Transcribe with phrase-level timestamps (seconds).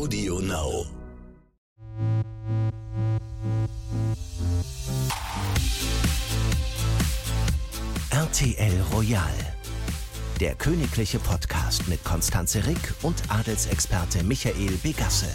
[0.00, 0.86] Audio Now.
[8.08, 9.22] RTL Royal.
[10.40, 15.28] Der königliche Podcast mit Konstanze Rick und Adelsexperte Michael Begasse.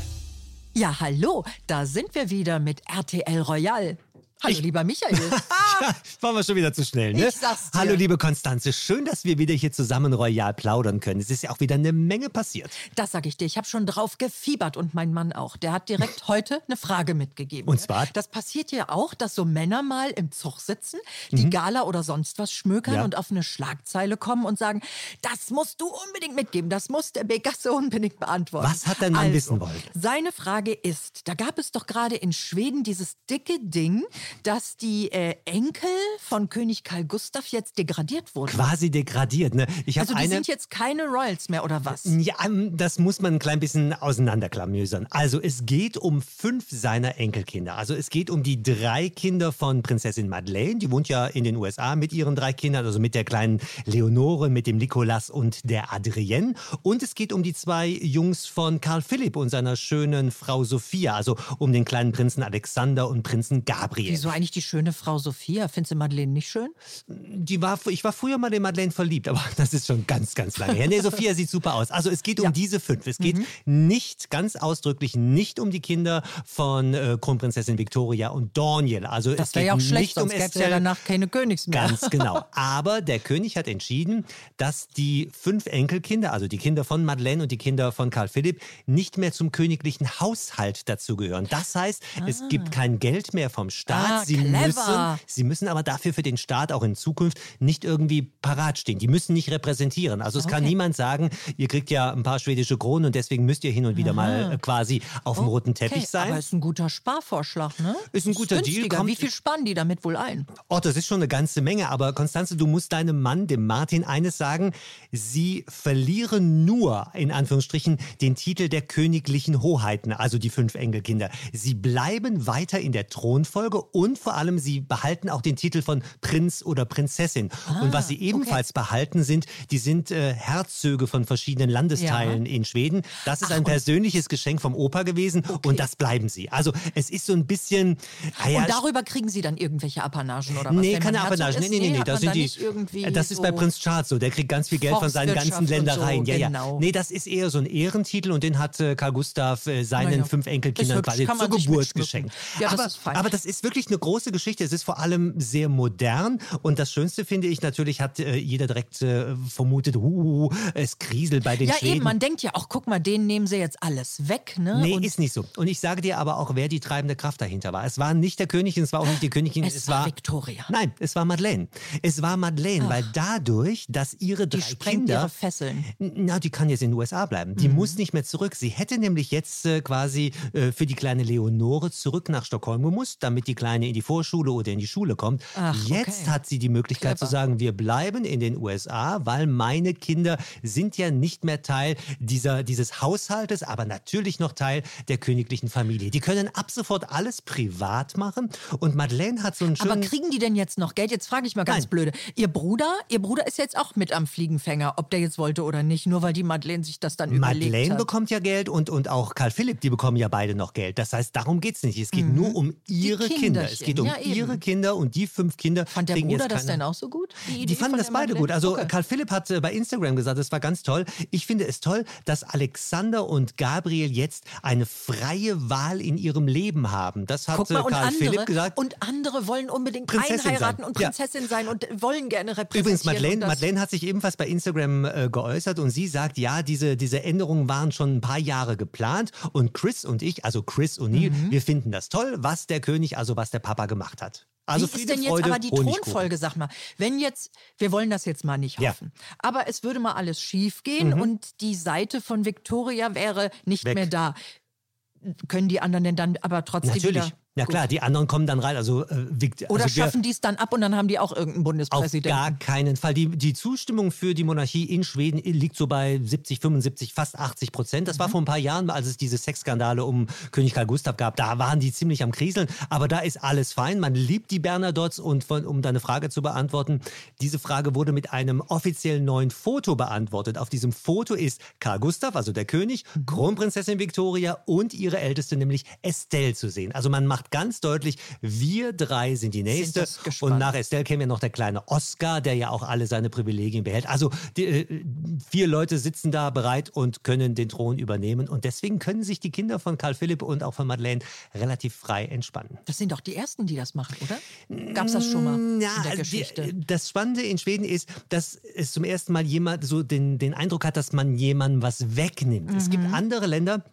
[0.73, 3.99] Ja, hallo, da sind wir wieder mit RTL Royal.
[4.43, 5.15] Hallo, lieber Michael.
[5.81, 7.27] ja, waren wir schon wieder zu schnell, ne?
[7.27, 7.79] Ich sag's dir.
[7.79, 8.73] Hallo, liebe Konstanze.
[8.73, 11.19] Schön, dass wir wieder hier zusammen royal plaudern können.
[11.19, 12.69] Es ist ja auch wieder eine Menge passiert.
[12.95, 13.45] Das sag ich dir.
[13.45, 15.57] Ich habe schon drauf gefiebert und mein Mann auch.
[15.57, 17.69] Der hat direkt heute eine Frage mitgegeben.
[17.69, 18.07] Und zwar?
[18.13, 20.99] Das passiert ja auch, dass so Männer mal im Zug sitzen,
[21.31, 22.99] die Gala oder sonst was schmökern Mhm.
[22.99, 23.03] Ja.
[23.05, 24.81] und auf eine Schlagzeile kommen und sagen,
[25.21, 26.69] das musst du unbedingt mitgeben.
[26.69, 28.67] Das muss der Begasse unbedingt beantworten.
[28.69, 29.83] Was hat dein Mann also, wissen wollen?
[29.93, 34.03] Seine Frage ist, da gab es doch gerade in Schweden dieses dicke Ding,
[34.43, 38.51] dass die äh, Enkel von König Karl Gustav jetzt degradiert wurden.
[38.51, 39.65] Quasi degradiert, ne?
[39.87, 40.29] Ich Also die eine.
[40.29, 42.03] sind jetzt keine Royals mehr oder was?
[42.05, 42.35] Ja,
[42.71, 45.07] das muss man ein klein bisschen auseinanderklamüsern.
[45.09, 47.77] Also es geht um fünf seiner Enkelkinder.
[47.77, 50.77] Also es geht um die drei Kinder von Prinzessin Madeleine.
[50.77, 54.49] Die wohnt ja in den USA mit ihren drei Kindern, also mit der kleinen Leonore,
[54.49, 56.53] mit dem Nicolas und der Adrienne.
[56.83, 61.15] Und es geht um die zwei Jungs von Karl Philipp und seiner schönen Frau Sophia.
[61.15, 64.11] Also um den kleinen Prinzen Alexander und Prinzen Gabriel.
[64.11, 65.54] Wieso eigentlich die schöne Frau Sophia?
[65.67, 66.69] Findest du Madeleine nicht schön?
[67.07, 70.57] Die war, ich war früher mal in Madeleine verliebt, aber das ist schon ganz, ganz
[70.57, 70.87] lange her.
[70.87, 71.91] Nee, Sophia sieht super aus.
[71.91, 72.51] Also es geht um Ja.
[72.51, 73.07] diese fünf.
[73.07, 73.23] Es Mhm.
[73.23, 79.05] geht nicht, ganz ausdrücklich, nicht um die Kinder von äh, Kronprinzessin Victoria und Daniel.
[79.05, 80.75] Also es Das geht wäre ja auch schlecht, nicht um sonst gäbe es ja Estelle.
[80.75, 81.87] danach keine Königs mehr.
[81.87, 82.43] Ganz genau.
[82.51, 84.25] Aber der König hat entschieden,
[84.57, 88.61] dass die fünf Enkelkinder, also die Kinder von Madeleine und die Kinder von Karl Philipp,
[88.85, 91.47] nicht mehr zum königlichen Haushalt dazugehören.
[91.49, 94.05] Das heißt, es gibt kein Geld mehr vom Staat.
[94.21, 94.65] Ah, sie, clever.
[94.67, 98.99] müssen, sie müssen aber dafür für den Staat auch in Zukunft nicht irgendwie parat stehen.
[98.99, 100.21] Die müssen nicht repräsentieren.
[100.21, 100.69] Also es kann Okay.
[100.69, 103.97] niemand sagen, ihr kriegt ja ein paar schwedische Kronen und deswegen müsst ihr hin und
[103.97, 106.29] wieder mal äh, quasi auf dem roten Teppich Okay, sein.
[106.29, 107.95] aber ist ein guter Sparvorschlag, ne?
[108.11, 108.97] Ist ein guter Deal, günstiger.
[108.97, 110.45] kommt- Wie viel sparen die damit wohl ein?
[110.69, 111.89] Oh, das ist schon eine ganze Menge.
[111.89, 114.71] Aber Konstanze, du musst deinem Mann, dem Martin, eines sagen.
[115.11, 121.29] Sie verlieren nur, in Anführungsstrichen, den Titel der königlichen Hoheiten, also die fünf Enkelkinder.
[121.53, 126.01] Sie bleiben weiter in der Thronfolge und vor allem sie behalten auch den Titel von
[126.21, 127.49] Prinz oder Prinzessin.
[127.81, 133.01] und was sie ebenfalls behalten sind, die sind äh, Herzöge von verschiedenen Landesteilen in Schweden.
[133.25, 136.49] Das ist ein persönliches Geschenk vom Opa gewesen und das bleiben sie.
[136.49, 137.97] Also es ist so ein bisschen...
[138.43, 140.75] naja, Und darüber kriegen sie dann irgendwelche Apanagen oder was?
[140.77, 141.59] Nee, keine Apanagen.
[141.61, 142.03] Nee, nee, nee, nee.
[142.03, 143.11] Das sind die.
[143.11, 144.17] das ist bei Prinz Charles so.
[144.17, 146.25] Der kriegt ganz viel Geld von seinen ganzen Ländereien.
[146.25, 146.47] so, ja, ja.
[146.47, 146.79] genau.
[146.79, 150.11] Nee, das ist eher so ein Ehrentitel und den hat äh, Karl Gustav äh, seinen
[150.11, 150.23] Naja.
[150.25, 152.31] fünf Enkelkindern quasi zur Geburt geschenkt.
[152.59, 153.15] Ja, das aber, fein.
[153.15, 154.63] aber das ist wirklich eine große Geschichte.
[154.63, 158.67] Es ist vor allem sehr modern und das Schönste finde ich natürlich hat äh, jeder
[158.67, 161.95] direkt äh, vermutet, uh, es kriselt bei den Ja, Schweden.
[161.95, 164.79] eben, man denkt ja auch, guck mal, denen nehmen sie jetzt alles weg, ne?
[164.81, 165.45] Nee, und ist nicht so.
[165.57, 167.85] Und ich sage dir aber auch, wer die treibende Kraft dahinter war.
[167.85, 169.63] Es war nicht der König, es war auch nicht die Königin.
[169.63, 170.65] Es war Victoria.
[170.69, 171.67] Nein, es war Madeleine.
[172.01, 175.21] Es war Madeleine, weil dadurch, dass ihre drei die Kinder...
[175.21, 175.85] ihre Fesseln.
[175.99, 177.51] Na, die kann jetzt in den USA bleiben.
[177.51, 177.57] Mhm.
[177.57, 178.55] Die muss nicht mehr zurück.
[178.55, 183.17] Sie hätte nämlich jetzt äh, quasi äh, für die kleine Leonore zurück nach Stockholm gemusst,
[183.21, 185.43] damit die Kleine in die Vorschule oder in die Schule kommt.
[185.55, 186.31] Ach, jetzt okay.
[186.31, 187.25] hat sie die Möglichkeit Clever.
[187.25, 191.95] zu sagen, wir bleiben in den USA, weil meine Kinder sind ja nicht mehr Teil
[192.19, 196.11] dieser, dieses Haushaltes, aber natürlich noch Teil der königlichen Familie.
[196.11, 198.49] Die können ab sofort alles privat machen
[198.79, 199.91] und Madeleine hat so einen schönen...
[199.91, 201.11] Aber kriegen die denn jetzt noch Geld?
[201.11, 201.89] Jetzt frage ich mal ganz Nein.
[201.89, 202.11] blöde.
[202.35, 205.83] Ihr Bruder, ihr Bruder ist jetzt auch mit am Fliegenfänger, ob der jetzt wollte oder
[205.83, 207.97] nicht, nur weil die Madeleine sich das dann überlegt Madeleine hat.
[207.97, 210.97] bekommt ja Geld und, und auch Karl Philipp, die bekommen ja beide noch Geld.
[210.97, 211.99] Das heißt, darum geht's nicht.
[211.99, 213.69] Es geht nur um ihre Kinder.
[213.71, 216.81] Es geht um ja, ihre Kinder und die fünf Kinder Fand der Bruder das denn
[216.81, 217.33] auch so gut?
[217.49, 218.39] Idee Die fanden das beide Madeleine?
[218.39, 218.51] gut.
[218.51, 218.87] Also Okay.
[218.87, 221.05] Karl Philipp hat äh, bei Instagram gesagt, das war ganz toll.
[221.31, 226.91] Ich finde es toll, dass Alexander und Gabriel jetzt eine freie Wahl in ihrem Leben
[226.91, 227.25] haben.
[227.25, 228.77] Das hat Guck mal, äh, Karl andere, Philipp gesagt.
[228.77, 230.85] und andere wollen unbedingt Prinzessin einheiraten sein.
[230.87, 231.09] und Ja.
[231.09, 232.81] Prinzessin sein und wollen gerne repräsentieren.
[232.81, 236.97] Übrigens, Madeleine, Madeleine hat sich ebenfalls bei Instagram äh, geäußert und sie sagt, ja, diese,
[236.97, 241.31] diese Änderungen waren schon ein paar Jahre geplant und Chris und ich, also Chris O'Neill,
[241.31, 241.51] Mhm.
[241.51, 244.47] wir finden das toll, was der König, also was der Papa gemacht hat.
[244.67, 246.01] Also Wie ist denn jetzt Freude, aber die Honigkuchen.
[246.03, 246.69] Thronfolge, sag mal?
[246.97, 248.89] Wenn jetzt, wir wollen das jetzt mal nicht Ja.
[248.89, 248.93] Mhm.
[248.93, 253.85] hoffen, aber es würde mal alles schief gehen und die Seite von Victoria wäre nicht
[253.85, 253.95] Weg.
[253.95, 254.33] mehr da.
[255.47, 257.25] Können die anderen denn dann aber trotzdem Natürlich.
[257.25, 258.75] wieder Ja klar, die anderen kommen dann rein.
[258.75, 261.19] Also, äh, Vic- Oder also wir- schaffen die es dann ab und dann haben die
[261.19, 262.29] auch irgendeinen Auf Bundespräsidenten?
[262.37, 263.13] gar keinen Fall.
[263.13, 267.71] Die, die Zustimmung für die Monarchie in Schweden liegt so bei 70, 75, fast 80
[267.71, 268.09] Prozent.
[268.09, 271.37] Das war vor ein paar Jahren, als es diese Sexskandale um König Karl Gustav gab.
[271.37, 272.67] Da waren die ziemlich am Kriseln.
[272.89, 274.01] Aber da ist alles fein.
[274.01, 275.19] Man liebt die Bernadottes.
[275.19, 276.99] Und von, um deine Frage zu beantworten,
[277.39, 280.57] diese Frage wurde mit einem offiziellen neuen Foto beantwortet.
[280.57, 285.85] Auf diesem Foto ist Karl Gustav, also der König, Kronprinzessin Victoria und ihre Älteste, nämlich
[286.01, 286.91] Estelle, zu sehen.
[286.91, 290.01] Also man macht ganz deutlich, wir drei sind die Nächste.
[290.23, 290.41] gespannt.
[290.53, 293.83] und nach Estelle käme ja noch der kleine Oscar, der ja auch alle seine Privilegien
[293.83, 294.07] behält.
[294.07, 295.05] Also die, äh,
[295.49, 298.47] vier Leute sitzen da bereit und können den Thron übernehmen.
[298.49, 301.21] Und deswegen können sich die Kinder von Karl Philipp und auch von Madeleine
[301.53, 302.77] relativ frei entspannen.
[302.85, 304.93] Das sind doch die Ersten, die das machen, oder?
[304.93, 306.73] Gab es das schon mal in der also die, Geschichte?
[306.87, 310.85] das Spannende in Schweden ist, dass es zum ersten Mal jemand so den, den Eindruck
[310.85, 312.73] hat, dass man jemandem was wegnimmt.
[312.75, 312.91] Es Mhm.
[312.91, 313.83] gibt andere Länder,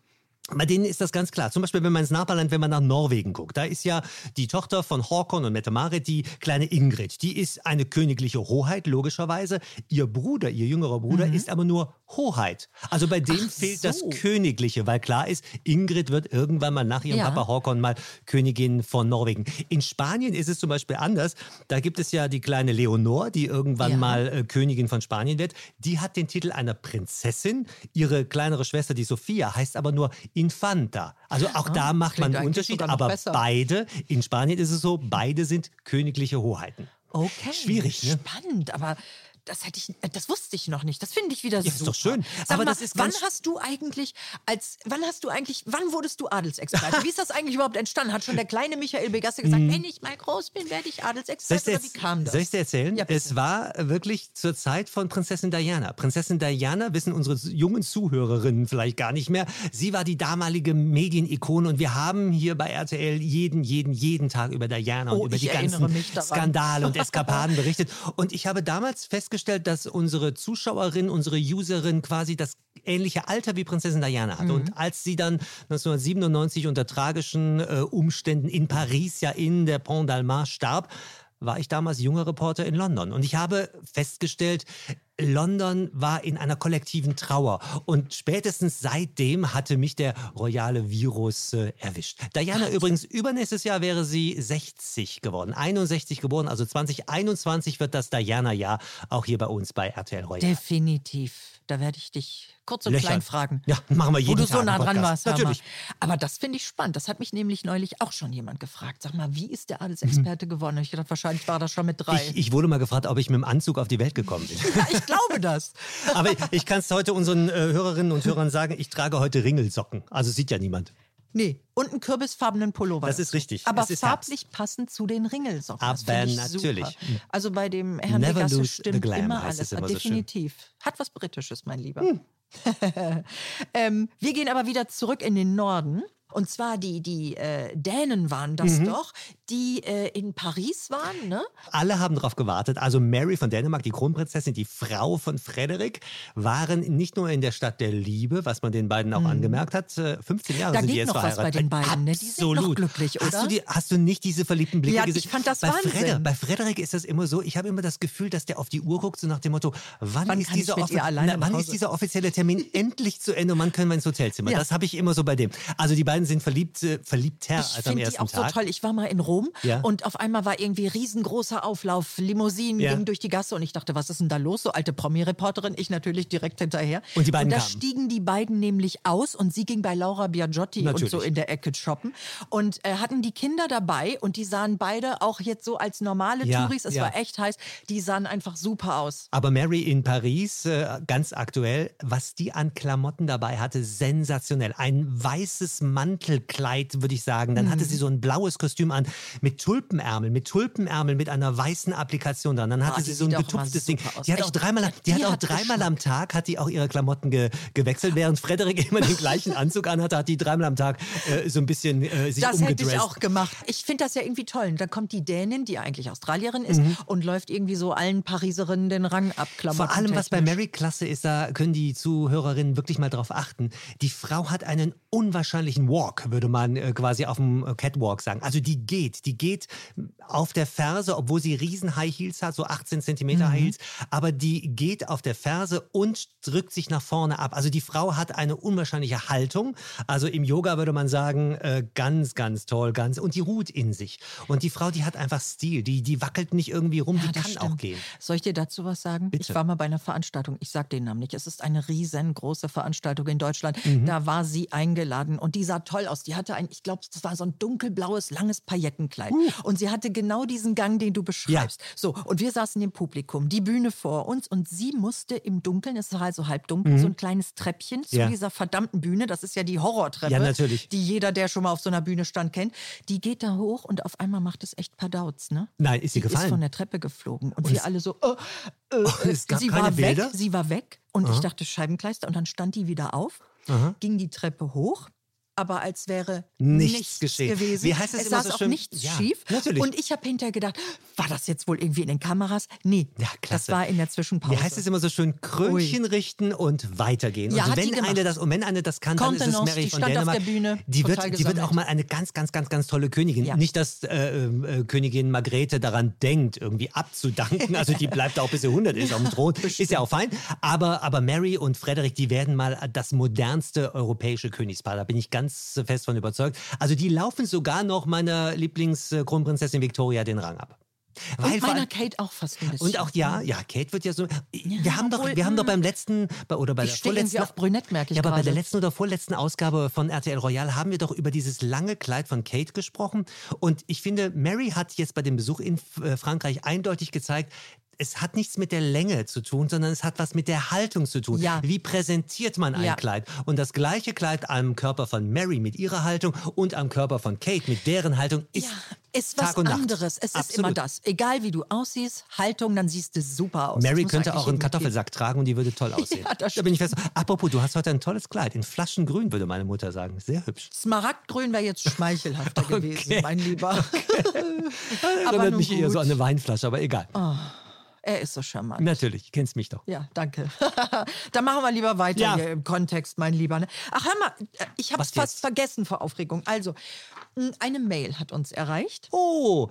[0.54, 1.50] bei denen ist das ganz klar.
[1.50, 4.02] Zum Beispiel, wenn man ins Nachbarland, wenn man nach Norwegen guckt, da ist ja
[4.36, 7.22] die Tochter von Håkon und Mette-Marit, die kleine Ingrid.
[7.22, 9.60] Die ist eine königliche Hoheit, logischerweise.
[9.88, 12.68] Ihr Bruder, ihr jüngerer Bruder, ist aber nur Hoheit.
[12.90, 13.42] Also bei dem Mhm.
[13.46, 14.10] Ach fehlt das so.
[14.10, 17.30] Königliche, weil klar ist, Ingrid wird irgendwann mal nach ihrem Ja.
[17.30, 17.94] Papa Håkon mal
[18.26, 19.44] Königin von Norwegen.
[19.68, 21.34] In Spanien ist es zum Beispiel anders.
[21.68, 23.96] Da gibt es ja die kleine Leonor, die irgendwann Ja.
[23.96, 25.54] mal äh, Königin von Spanien wird.
[25.78, 27.66] Die hat den Titel einer Prinzessin.
[27.94, 31.14] Ihre kleinere Schwester, die Sophia, heißt aber nur Infanta.
[31.28, 32.82] Also auch da macht man einen Unterschied.
[32.82, 33.32] Aber besser.
[33.32, 36.88] beide, in Spanien ist es so, beide sind königliche Hoheiten.
[37.10, 37.52] Okay.
[37.52, 38.18] Schwierig, ne?
[38.18, 38.96] Spannend, aber
[39.44, 41.02] das hätte ich, äh, das wusste ich noch nicht.
[41.02, 41.74] Das finde ich wieder Ja, super.
[41.76, 42.24] ist doch schön.
[42.46, 44.14] Sag Aber mal, das ist wann hast du eigentlich
[44.46, 47.02] als, wann hast du eigentlich, wann wurdest du Adelsexperte?
[47.04, 48.12] Wie ist das eigentlich überhaupt entstanden?
[48.12, 51.08] Hat schon der kleine Michael Begasse gesagt, wenn ich mal groß bin, werde ich Mhm.
[51.08, 51.70] Adelsexperte?
[51.72, 52.32] Oder wie kam das?
[52.32, 52.96] Soll ich dir erzählen?
[52.96, 55.92] Ja, es war wirklich zur Zeit von Prinzessin Diana.
[55.92, 59.46] Prinzessin Diana wissen unsere jungen Zuhörerinnen vielleicht gar nicht mehr.
[59.72, 64.52] Sie war die damalige Medienikone und wir haben hier bei RTL jeden, jeden, jeden Tag
[64.52, 66.04] über Diana Oh, und über ich die ganzen.
[66.22, 67.90] Skandale und Eskapaden berichtet.
[68.16, 69.31] Und ich habe damals festgestellt,
[69.66, 74.52] dass unsere Zuschauerin, unsere Userin quasi das ähnliche Alter wie Prinzessin Diana hatte.
[74.52, 74.54] Mhm.
[74.54, 75.34] Und als sie dann
[75.70, 80.88] 1997 unter tragischen äh, Umständen in Paris, ja in der Pont d'Alma starb,
[81.44, 83.12] war ich damals junger Reporter in London.
[83.12, 84.64] Und ich habe festgestellt,
[85.20, 87.60] London war in einer kollektiven Trauer.
[87.84, 92.20] Und spätestens seitdem hatte mich der royale Virus äh, erwischt.
[92.34, 95.52] Diana übrigens, übernächstes Jahr wäre sie 60 geworden.
[95.52, 98.78] 61 geboren, also 2021 wird das Diana-Jahr
[99.08, 100.40] auch hier bei uns bei RTL Royal.
[100.40, 101.51] Definitiv.
[101.66, 103.08] Da werde ich dich kurz und Löchern.
[103.08, 103.62] klein fragen.
[103.66, 105.26] Ja, machen wir jeden Wo du Tag so nah dran warst.
[105.26, 105.62] Natürlich.
[106.00, 106.96] Aber das finde ich spannend.
[106.96, 109.02] Das hat mich nämlich neulich auch schon jemand gefragt.
[109.02, 110.76] Sag mal, wie ist der Adelsexperte geworden?
[110.76, 112.16] Und ich dachte, wahrscheinlich war das schon mit drei.
[112.16, 114.58] Ich, ich wurde mal gefragt, ob ich mit dem Anzug auf die Welt gekommen bin.
[114.76, 115.72] ja, ich glaube das.
[116.14, 120.02] Aber ich kann es heute unseren äh, Hörerinnen und Hörern sagen, ich trage heute Ringelsocken.
[120.10, 120.92] Also sieht ja niemand.
[121.32, 123.06] Nee, und einen kürbisfarbenen Pullover.
[123.06, 123.66] Das ist richtig.
[123.66, 125.86] Aber ist farblich passend zu den Ringelsocken.
[125.86, 126.84] Aber natürlich.
[126.84, 127.20] Super.
[127.28, 129.60] Also bei dem Herrn Never Degasse stimmt immer alles.
[129.60, 129.94] es immer so.
[129.94, 130.54] Definitiv.
[130.80, 132.02] Hat was Britisches, mein Lieber.
[132.02, 132.20] Hm.
[133.74, 136.02] ähm, wir gehen aber wieder zurück in den Norden.
[136.32, 138.84] Und zwar die, die äh, Dänen waren das Mhm.
[138.86, 139.12] doch,
[139.50, 141.42] die äh, in Paris waren, ne?
[141.70, 142.78] Alle haben darauf gewartet.
[142.78, 146.00] Also Mary von Dänemark, die Kronprinzessin, die Frau von Frederik,
[146.34, 149.96] waren nicht nur in der Stadt der Liebe, was man den beiden auch angemerkt hat.
[149.98, 150.74] Äh, 15 Jahre Mhm.
[150.74, 151.52] Da sind die jetzt noch was verheiratet.
[151.54, 152.12] bei den beiden, ne?
[152.12, 152.76] Die sind noch Absolut.
[152.76, 153.42] glücklich, Hast oder?
[153.42, 155.30] du, die, hast du nicht diese verliebten Blicke Ja, ich gesehen?
[155.30, 155.90] fand das bei Wahnsinn.
[155.90, 158.68] Frederik, bei Frederik ist das immer so, ich habe immer das Gefühl, dass der auf
[158.68, 161.54] die Uhr guckt, so nach dem Motto, wann, Wann ist, ich dieser offi- na, wann
[161.56, 164.50] ist dieser offizielle Termin endlich zu Ende und wann können wir ins Hotelzimmer?
[164.50, 164.58] Ja.
[164.58, 165.50] Das habe ich immer so bei dem.
[165.76, 168.48] Also die beiden sind verliebt, verliebter Ich als am finde die ersten auch Tag.
[168.50, 168.68] so toll.
[168.68, 169.80] Ich war mal in Rom Ja.
[169.80, 172.92] und auf einmal war irgendwie riesengroßer Auflauf, Limousinen Ja.
[172.92, 174.62] gingen durch die Gasse und ich dachte, was ist denn da los?
[174.62, 177.02] So alte Promi-Reporterin, ich natürlich direkt hinterher.
[177.14, 177.70] Und die beiden Und da kamen.
[177.70, 181.12] stiegen die beiden nämlich aus und sie ging bei Laura Biagiotti Natürlich.
[181.14, 182.14] und so in der Ecke shoppen
[182.48, 186.44] und äh, hatten die Kinder dabei und die sahen beide auch jetzt so als normale
[186.46, 187.56] Ja, Touris, es war echt heiß,
[187.88, 189.26] die sahen einfach super aus.
[189.30, 194.74] Aber Mary in Paris, äh, ganz aktuell, was die an Klamotten dabei hatte, sensationell.
[194.76, 195.80] Ein weißes
[196.12, 197.54] Mantelkleid, würde ich sagen.
[197.54, 197.70] Dann Mhm.
[197.70, 199.06] hatte sie so ein blaues Kostüm an
[199.40, 202.70] mit Tulpenärmeln, mit Tulpenärmeln, mit einer weißen Applikation dran.
[202.70, 203.98] Dann hatte Ah, sie so ein getupftes Ding.
[204.16, 204.26] aus.
[204.26, 206.68] Die hat auch dreimal, die Die hat auch hat dreimal am Tag hat die auch
[206.68, 210.76] ihre Klamotten ge gewechselt, während Frederik immer den gleichen Anzug anhatte, hat die dreimal am
[210.76, 213.56] Tag äh, so ein bisschen äh, sich Das hätte ich auch gemacht.
[213.66, 214.72] Ich finde das ja irgendwie toll.
[214.72, 219.04] Da kommt die Dänin, die eigentlich Australierin ist, und läuft irgendwie so allen Pariserinnen den
[219.04, 219.48] Rang ab.
[219.62, 219.72] Mhm.
[219.72, 220.40] Vor allem, was bei.
[220.40, 223.70] Mary klasse ist, da können die Zuhörerinnen wirklich mal drauf achten.
[224.00, 228.42] Die Frau hat einen unwahrscheinlichen Walk, würde man äh, quasi auf dem äh, Catwalk sagen.
[228.42, 229.66] Also die geht, die geht
[230.26, 233.78] auf der Ferse, obwohl sie riesen High Heels hat, so 18 Zentimeter High Heels,
[234.10, 237.54] aber die geht auf der Ferse und drückt sich nach vorne ab.
[237.54, 239.76] Also die Frau hat eine unwahrscheinliche Haltung.
[240.06, 243.92] Also im Yoga würde man sagen, äh, ganz, ganz toll, ganz und die ruht in
[243.92, 244.18] sich.
[244.48, 247.32] Und die Frau, die hat einfach Stil, die, die wackelt nicht irgendwie rum, Ja, die
[247.32, 247.60] kann stimmt.
[247.60, 247.98] auch gehen.
[248.18, 249.30] Soll ich dir dazu was sagen?
[249.30, 249.42] Bitte.
[249.50, 251.34] Ich war mal bei einer Veranstaltung, ich sag den Namen nicht.
[251.34, 253.84] Es ist eine riesengroße Veranstaltung in Deutschland.
[253.84, 254.06] Mhm.
[254.06, 256.22] Da war sie eingeladen und die sah toll aus.
[256.22, 259.32] Die hatte ein, ich glaube, das war so ein dunkelblaues, langes Paillettenkleid.
[259.64, 261.80] Und sie hatte genau diesen Gang, den du beschreibst.
[261.96, 265.96] So, und wir saßen im Publikum, die Bühne vor uns und sie musste im Dunkeln,
[265.96, 268.20] es war also halb dunkel, so ein kleines Treppchen zu Mhm.
[268.22, 268.28] Ja.
[268.28, 269.26] dieser verdammten Bühne.
[269.26, 270.88] Das ist ja die Horrortreppe, Ja, natürlich.
[270.88, 272.74] die jeder, der schon mal auf so einer Bühne stand, kennt.
[273.08, 275.68] Die geht da hoch und auf einmal macht es echt Padauts, ne?
[275.78, 276.50] Nein, ist sie Die ist gefallen?
[276.50, 277.52] von der Treppe geflogen.
[277.52, 280.24] Und, wir alle so, äh, äh, Oh, es gab sie keine war Bilder?
[280.26, 281.00] weg, sie war weg.
[281.12, 282.26] Und ich dachte, Scheibenkleister.
[282.26, 283.40] Und dann stand die wieder auf,
[284.00, 285.08] ging die Treppe hoch.
[285.54, 287.50] Aber als wäre Nichts nichts, geschehen.
[287.50, 287.84] gewesen.
[287.84, 288.70] Wie heißt es es immer saß so auch schön?
[288.70, 289.44] nichts Ja, schief.
[289.50, 289.82] natürlich.
[289.82, 290.78] Und ich habe hinterher gedacht,
[291.16, 292.68] war das jetzt wohl irgendwie in den Kameras?
[292.84, 294.54] Nee, Ja, das war in der Zwischenpause.
[294.54, 295.40] Wie heißt es immer so schön?
[295.42, 297.54] Krönchen richten und weitergehen.
[297.54, 299.84] Ja, und die wenn eine das und wenn eine das kann, dann ist es Mary
[299.84, 300.36] die von stand auf Dänemark.
[300.38, 303.44] der Bühne, die wird, die wird auch mal eine ganz, ganz, ganz, ganz tolle Königin.
[303.44, 303.56] Ja.
[303.56, 307.76] Nicht, dass äh, äh, Königin Margrethe daran denkt, irgendwie abzudanken.
[307.76, 309.52] Also die bleibt auch bis sie 100 ist auf dem Thron.
[309.62, 310.30] Ist ja auch fein.
[310.60, 314.96] Aber, aber Mary und Frederik, die werden mal das modernste europäische Königspaar.
[314.96, 316.56] Da bin ich ganz fest von überzeugt.
[316.78, 320.78] Also die laufen sogar noch meiner Lieblingskronprinzessin Victoria den Rang ab.
[321.38, 322.86] und vor meiner Kate auch fast ein bisschen.
[322.86, 324.26] und auch ja, ja, Kate wird ja so.
[324.52, 327.12] wir haben doch, obwohl, wir haben doch mh, beim letzten bei- oder bei ich der
[327.12, 327.38] vorletzten.
[327.38, 330.74] auf Brünett, merke ich ja, aber bei der letzten oder vorletzten Ausgabe von RTL Royal
[330.74, 333.26] haben wir doch über dieses lange Kleid von Kate gesprochen.
[333.60, 337.52] Und ich finde, Mary hat jetzt bei dem Besuch in äh, Frankreich eindeutig gezeigt,
[338.02, 341.06] es hat nichts mit der Länge zu tun, sondern es hat was mit der Haltung
[341.06, 341.40] zu tun.
[341.40, 341.60] Ja.
[341.62, 342.96] Wie präsentiert man ein Ja.
[342.96, 343.28] Kleid?
[343.44, 347.38] Und das gleiche Kleid am Körper von Mary mit ihrer Haltung und am Körper von
[347.38, 348.70] Kate mit deren Haltung ist ja,
[349.12, 350.18] ist was anderes.
[350.18, 350.58] Es ist Absolut.
[350.58, 351.00] immer das.
[351.04, 353.82] Egal wie du aussiehst, Haltung, dann siehst du super aus.
[353.82, 356.24] Mary könnte auch einen Kartoffelsack tragen und die würde toll aussehen.
[356.24, 356.94] Ja, das da bin ich fest.
[357.14, 358.54] Apropos, du hast heute ein tolles Kleid.
[358.56, 360.18] In Flaschengrün, würde meine Mutter sagen.
[360.18, 360.70] Sehr hübsch.
[360.74, 363.72] Smaragdgrün wäre jetzt schmeichelhafter gewesen, mein Lieber.
[365.26, 366.06] Erinnert nun mich eher so gut.
[366.06, 367.06] an eine Weinflasche, aber egal.
[368.04, 368.80] Er ist so charmant.
[368.82, 369.82] Natürlich, kennst mich doch.
[369.86, 370.48] Ja, danke.
[371.32, 372.34] Dann machen wir lieber weiter Ja.
[372.34, 373.60] hier im Kontext, mein Lieber.
[373.60, 373.68] ne?
[373.92, 376.42] Ach, hör mal, äh, ich habe es fast vergessen vor Aufregung.
[376.44, 376.74] Also,
[377.60, 379.70] eine Mail hat uns erreicht Oh,